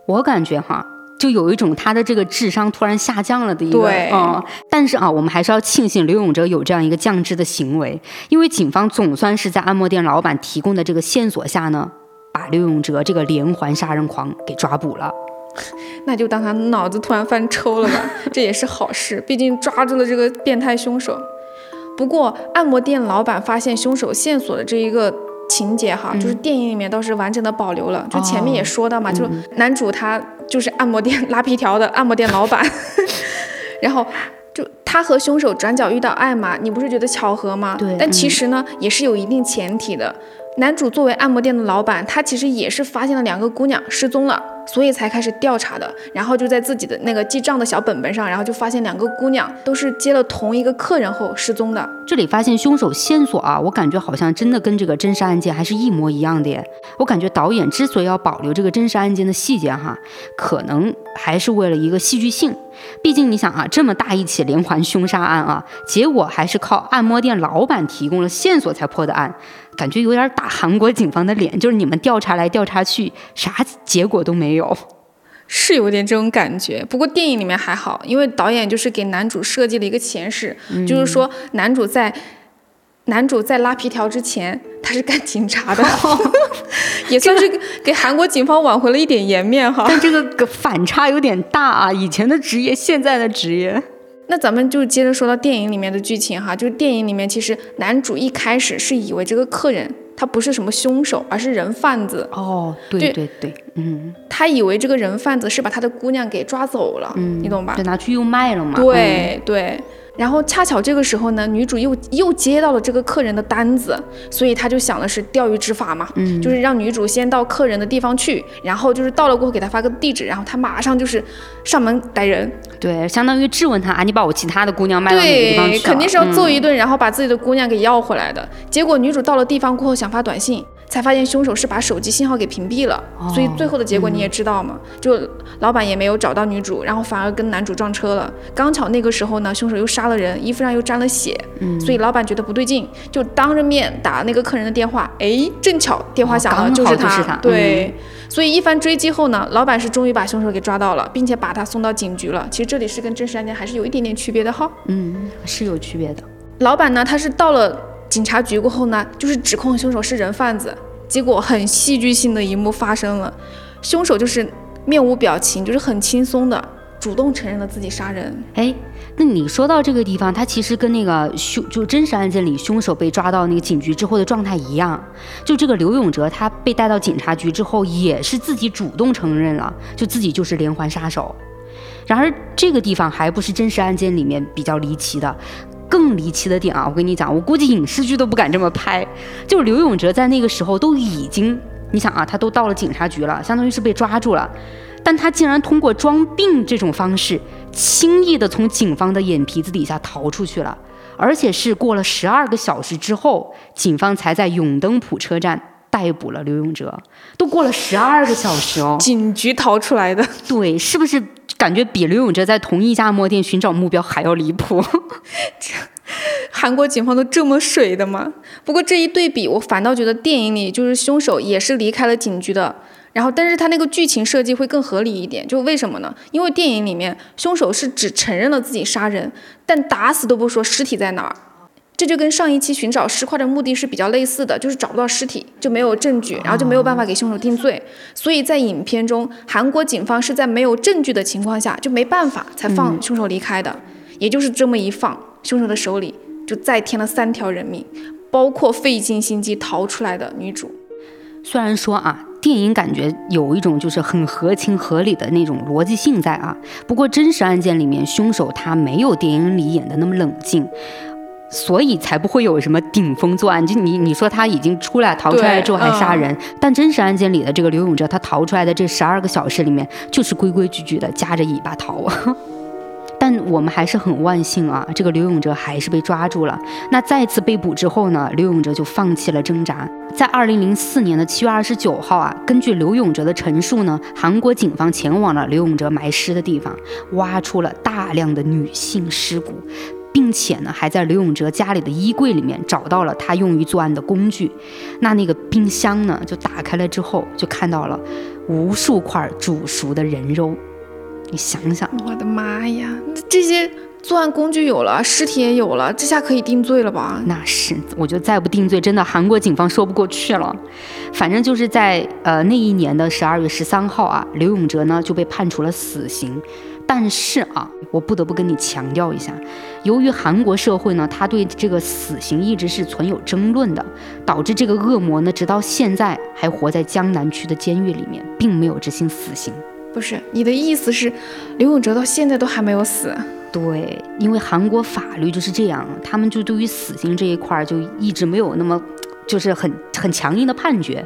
[0.05, 0.85] 我感觉哈。
[1.19, 11.91] 就有一种他的这个智商突然下降了的一个，嗯，但是啊，我们还是要庆幸刘永哲有这样一个降智的行为，因为警方总算是在按摩店老板提供的这个线索下呢，
[12.33, 15.11] 把刘永哲这个连环杀人狂给抓捕了。
[16.07, 21.19] 那就当他脑子突然翻抽了吧，这也是好事，毕竟抓住了这个变态凶手。
[21.97, 25.13] 不过，按摩店老板发现凶手线索的这一个。
[25.49, 28.07] 情节哈，就是电影里面倒是完整的保留了。
[28.09, 29.27] 就前面也说到嘛，就
[29.57, 32.65] 男主他就是按摩店拉皮条的按摩店老板，
[33.81, 34.05] 然后
[34.53, 37.75] 就他和凶手转角遇到爱嘛，你不是觉得巧合吗？
[37.77, 37.97] 对。
[37.99, 40.15] 但其实呢，也是有一定前提的。
[40.59, 44.41] 男主作为按摩店的老板，他其实也是发现了两个姑娘失踪了。
[44.65, 51.89] 所以才开始调查的，然后就在自己的那个记账的小本本上，然后就发现两个姑娘都是接了同一个客人后失踪的。
[52.05, 56.63] 这里发现凶手线索啊，我感觉好像真的跟这个真实案件还是一模一样的耶。
[56.99, 59.97] 我感觉导演之所以要保留这个真实案件的细节哈，
[60.37, 62.55] 可能还是为了一个戏剧性。
[63.01, 69.33] 毕竟你想啊，这么大一起连环凶杀案啊，结果还是靠按摩店老板提供了线索才破的案。
[69.79, 73.55] 感觉有点打韩国警方的脸，就是你们调查来调查去，啥
[73.85, 74.77] 结果都没有。
[75.47, 76.85] 是有点这种感觉。
[76.89, 80.55] 不过电影里面还好，因为导演就是给男主设计了一个前世，
[80.85, 82.13] 就是说男主在
[83.05, 85.83] 男主在拉皮条之前，他是干警察的，
[87.09, 87.49] 也算是
[87.83, 89.85] 给韩国警方挽回了一点颜面哈。
[89.87, 93.81] 但这个反差有点大啊，以前的职业，现在的职业。
[94.29, 102.27] 那咱们就接着说到电影里面的剧情哈，就是电影里面其实男主一开始是以为这个客人他不是什么凶手，而是人贩子。
[102.31, 107.73] 哦，对对对，嗯，他以为这个人贩子是把他的姑娘给抓走了，嗯，你懂吧？
[107.75, 108.75] 就拿去又卖了嘛。
[108.75, 109.79] 对对。
[110.19, 113.97] 然后恰巧这个时候呢，女主又又接到了这个客人的单子，
[114.29, 121.23] 所以她就想的是钓鱼执法嘛，嗯，就是让女主先到客人的地方去，然后就是到了过后给他发个地址，然后他马上就是
[121.63, 122.51] 上门逮人，
[122.81, 128.45] 对，相当于质问他啊，你把我其他的姑娘卖到哪个地方去对，肯定是要揍一顿，然后把自己的姑娘给要回来的。
[128.69, 130.65] 结果女主到了地方过后想发短信。
[130.89, 133.01] 才发现凶手是把手机信号给屏蔽了，
[133.33, 135.17] 所以最后的结果你也知道嘛，就
[135.59, 138.33] 老板也没有找到女主，然后反而跟男主撞车了。
[138.55, 145.09] 刚巧那个时候呢，凶手又杀了人，衣服上又沾了血，嗯所以老板觉得不对劲，就当着面打那个客人的电话。
[145.19, 147.37] 哎，正巧电话响了，就是他。
[147.39, 147.93] 对，
[148.27, 152.47] 所以一番追击后呢，老板是终于把凶手给抓到了，并且把他送到警局了。
[152.49, 154.67] 其实这里是跟真实案件还是有一点点区别的哈。
[154.87, 156.23] 嗯，是有区别的。
[156.61, 157.79] 老板呢，他是到了。
[158.09, 160.75] 警察局过后呢，就是指控凶手是人贩子。
[161.07, 163.33] 结果很戏剧性的一幕发生了，
[163.81, 164.47] 凶手就是
[164.85, 168.43] 面无表情，就是很轻松的主动承认了自己杀人。
[168.53, 168.71] 哎，
[169.15, 175.03] 那你说到这个地方，他其实跟那个凶就真实案件里凶手被抓到那个警局之后的状态一样。
[175.43, 181.35] 就这个刘永哲，他被带到警察局之后，也是自己主动承认了，就自己就是连环杀手。
[182.05, 185.35] 然而这个地方还不是真实案件里面比较离奇的。
[185.89, 189.05] 更离奇的点啊，我跟你讲，我估计影视剧都不敢这么拍。
[189.47, 191.59] 就是刘永哲在那个时候都已经，
[191.91, 194.49] 你想啊，他都到了警察局了，相当于是被抓住了，
[195.03, 197.39] 但他竟然通过装病这种方式，
[197.71, 200.77] 轻易的从警方的眼皮子底下逃出去了，
[201.17, 206.97] 而且是过了十二个小时之后，警方才在永登浦车站逮捕了刘永哲。
[207.37, 211.21] 都过了十二个小时哦，警局逃出来的，对，是不是？
[211.57, 214.81] 感觉比刘永哲在同一家摩店寻找目标还要离谱。
[216.51, 218.31] 韩国警方都这么水的吗？
[218.63, 222.73] 不过这一对比，我反倒觉得电影里就是凶手也是离开了警局的。
[223.11, 225.45] 然后，但是他那个剧情设计会更合理一点。
[225.45, 226.15] 就为什么呢？
[226.31, 229.29] 因为电影里面凶手是只承认了自己杀人，
[229.65, 231.35] 但打死都不说尸体在哪儿。
[231.99, 237.83] 这就跟上一期寻找尸块的目的是比较类似的，就是找不到尸体就没有证据，然后就没有办法给凶手定罪。
[238.15, 243.77] 所以在影片中，韩国警方是在没有证据的情况下就没办法才放凶手离开的。
[244.17, 246.15] 也就是这么一放，凶手的手里
[246.47, 247.85] 就再添了三条人命，
[248.31, 250.71] 包括费尽心机逃出来的女主。
[251.43, 256.55] 虽然说啊，电影感觉有一种就是很合情合理的那种逻辑性在啊，
[256.87, 260.65] 不过真实案件里面凶手他没有电影里演的那么冷静。
[261.49, 263.65] 所以才不会有什么顶风作案。
[263.65, 272.05] 就你你说他已经出来逃出来之后还杀人，但真实案件里的这个刘永哲，他逃出来的这十二个小时里面，就是规规矩矩的夹着尾巴逃。
[273.21, 276.57] 但我们还是很万幸啊，这个刘永哲还是被抓住了。
[276.89, 279.85] 那再次被捕之后呢，刘永哲就放弃了挣扎。
[280.15, 286.73] 在二零零四年的七月二十九号啊，根据刘永哲的陈述呢，韩国警方前往了刘永哲埋尸的地方，
[287.11, 289.51] 挖出了大量的女性尸骨。
[290.11, 294.51] 并且呢，还在刘永哲家里的衣柜里面找到了他用于作案的工具。
[295.01, 297.99] 那那个冰箱呢，就打开了之后，就看到了
[298.47, 300.53] 无数块煮熟的人肉。
[301.31, 302.89] 你想想，我的妈呀，
[303.29, 303.69] 这些
[304.01, 307.21] 作案工具有了，尸体也有了，这下可以定罪了吧？
[307.27, 310.55] 那是，我觉得再不定罪，真的韩国警方说不过去了。
[311.13, 316.41] 反正就是在呃那一年的十二月十三号啊，刘永哲呢就被判处了死刑。
[316.87, 319.31] 但是啊，我不得不跟你强调一下，
[319.83, 323.85] 由于韩国社会呢，他对这个死刑一直是存有争论的，
[324.25, 329.53] 导致这个恶魔呢，直到现在还活在江南区的监狱里面，并没有执行死刑。
[329.93, 331.11] 不是你的意思是，
[331.57, 333.15] 刘永哲到现在都还没有死？
[333.51, 338.79] 对，因为韩国法律就是这样，他们就对于死刑这一块儿就一直没有那么，
[339.27, 341.03] 就是很很强硬的判决，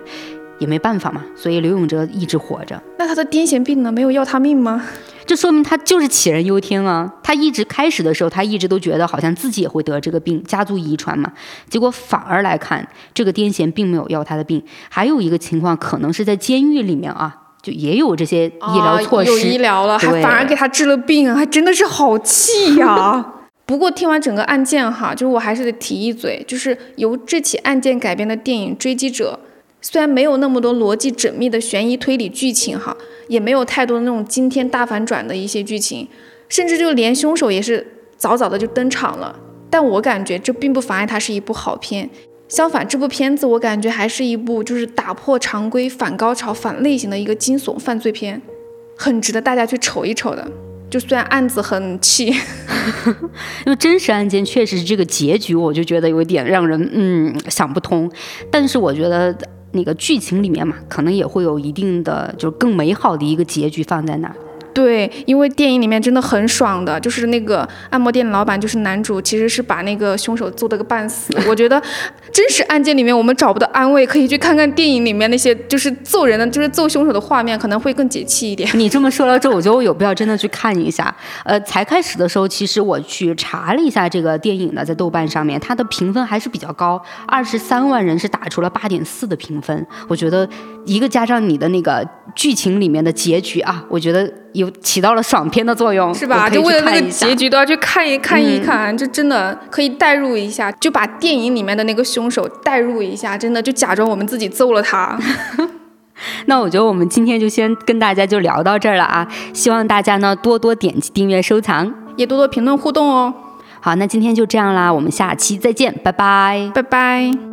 [0.59, 2.81] 也没办法嘛，所以刘永哲一直活着。
[2.97, 3.91] 那他的癫痫病呢？
[3.91, 4.83] 没有要他命吗？
[5.25, 7.09] 这说明他就是杞人忧天啊！
[7.23, 11.31] 他一直开始的时候，他一直都觉得好像自己也会得这个病，家族遗传嘛。
[11.69, 14.61] 结果反而来看，这个癫痫并没有要他的病。
[14.89, 23.25] 还有一个情况，可能是在监狱里面啊，就也有这些医疗措施，有医疗了，还反而给他治了病，还真的是好气呀！
[23.65, 29.39] 不过听完整个案件哈，就是我还是得提一嘴，就是由这起案件改编的电影《追击者》，
[29.83, 32.97] 虽然没有那么多逻辑缜密的悬疑推理剧情哈。
[33.29, 36.05] 也没有太多那种惊天大反转的一些剧情，
[36.49, 39.33] 甚至就连凶手也是早早的就登场了。
[39.69, 42.09] 但我感觉这并不妨碍它是一部好片，
[42.49, 48.39] 相反，这部片子我感觉还是一部就是打破常规、反高潮、反类型的一个惊悚犯罪片，
[48.97, 50.45] 很值得大家去瞅一瞅的。
[50.89, 52.25] 就虽然案子很气，
[53.65, 58.11] 因为真实案件确实是这个结局，我就觉得有点让人嗯想不通。
[58.51, 59.35] 但是我觉得
[59.73, 64.35] 那个剧情里面嘛，可能也会有一定的就是更美好的一个结局放在那儿。
[64.73, 71.33] 对，因为电影里面真的很爽的，就是那个按摩店老板，就是男主，其实是把那个凶手揍得个半死。
[71.47, 71.81] 我觉得
[72.31, 78.69] 真实案件里面我们找不到安慰，可以去看看电影里面那些就是揍人的，就是揍凶手的画面，可能会更解气一点。
[78.73, 81.15] 你这么说了之后，我觉得我有必要真的去看一下。
[81.45, 89.85] 呃，才开始的时候，其实我去查了一下这个电影呢，在豆瓣上面，它的评分还是比较高，二十三万人是打出了八点四的评分。
[90.07, 90.47] 我觉得
[90.85, 94.31] 一个加上你的那个剧情里面的结局啊，我觉得。
[94.53, 96.47] 有起到了爽片的作用，是吧？
[96.47, 105.17] 就为了那个结局都要去看一看一看，就真的可以代入一下，就把电影里面的那个凶手代入一下，真的就假装我们自己揍了他。
[106.45, 109.27] 那我觉得我们今天就先跟大家就聊到这儿了啊！
[109.53, 113.33] 希望大家呢多多点击订阅、收藏，也多多评论互动哦。
[113.81, 117.52] 好，那今天就这样啦，我们下期再见，拜拜，拜拜。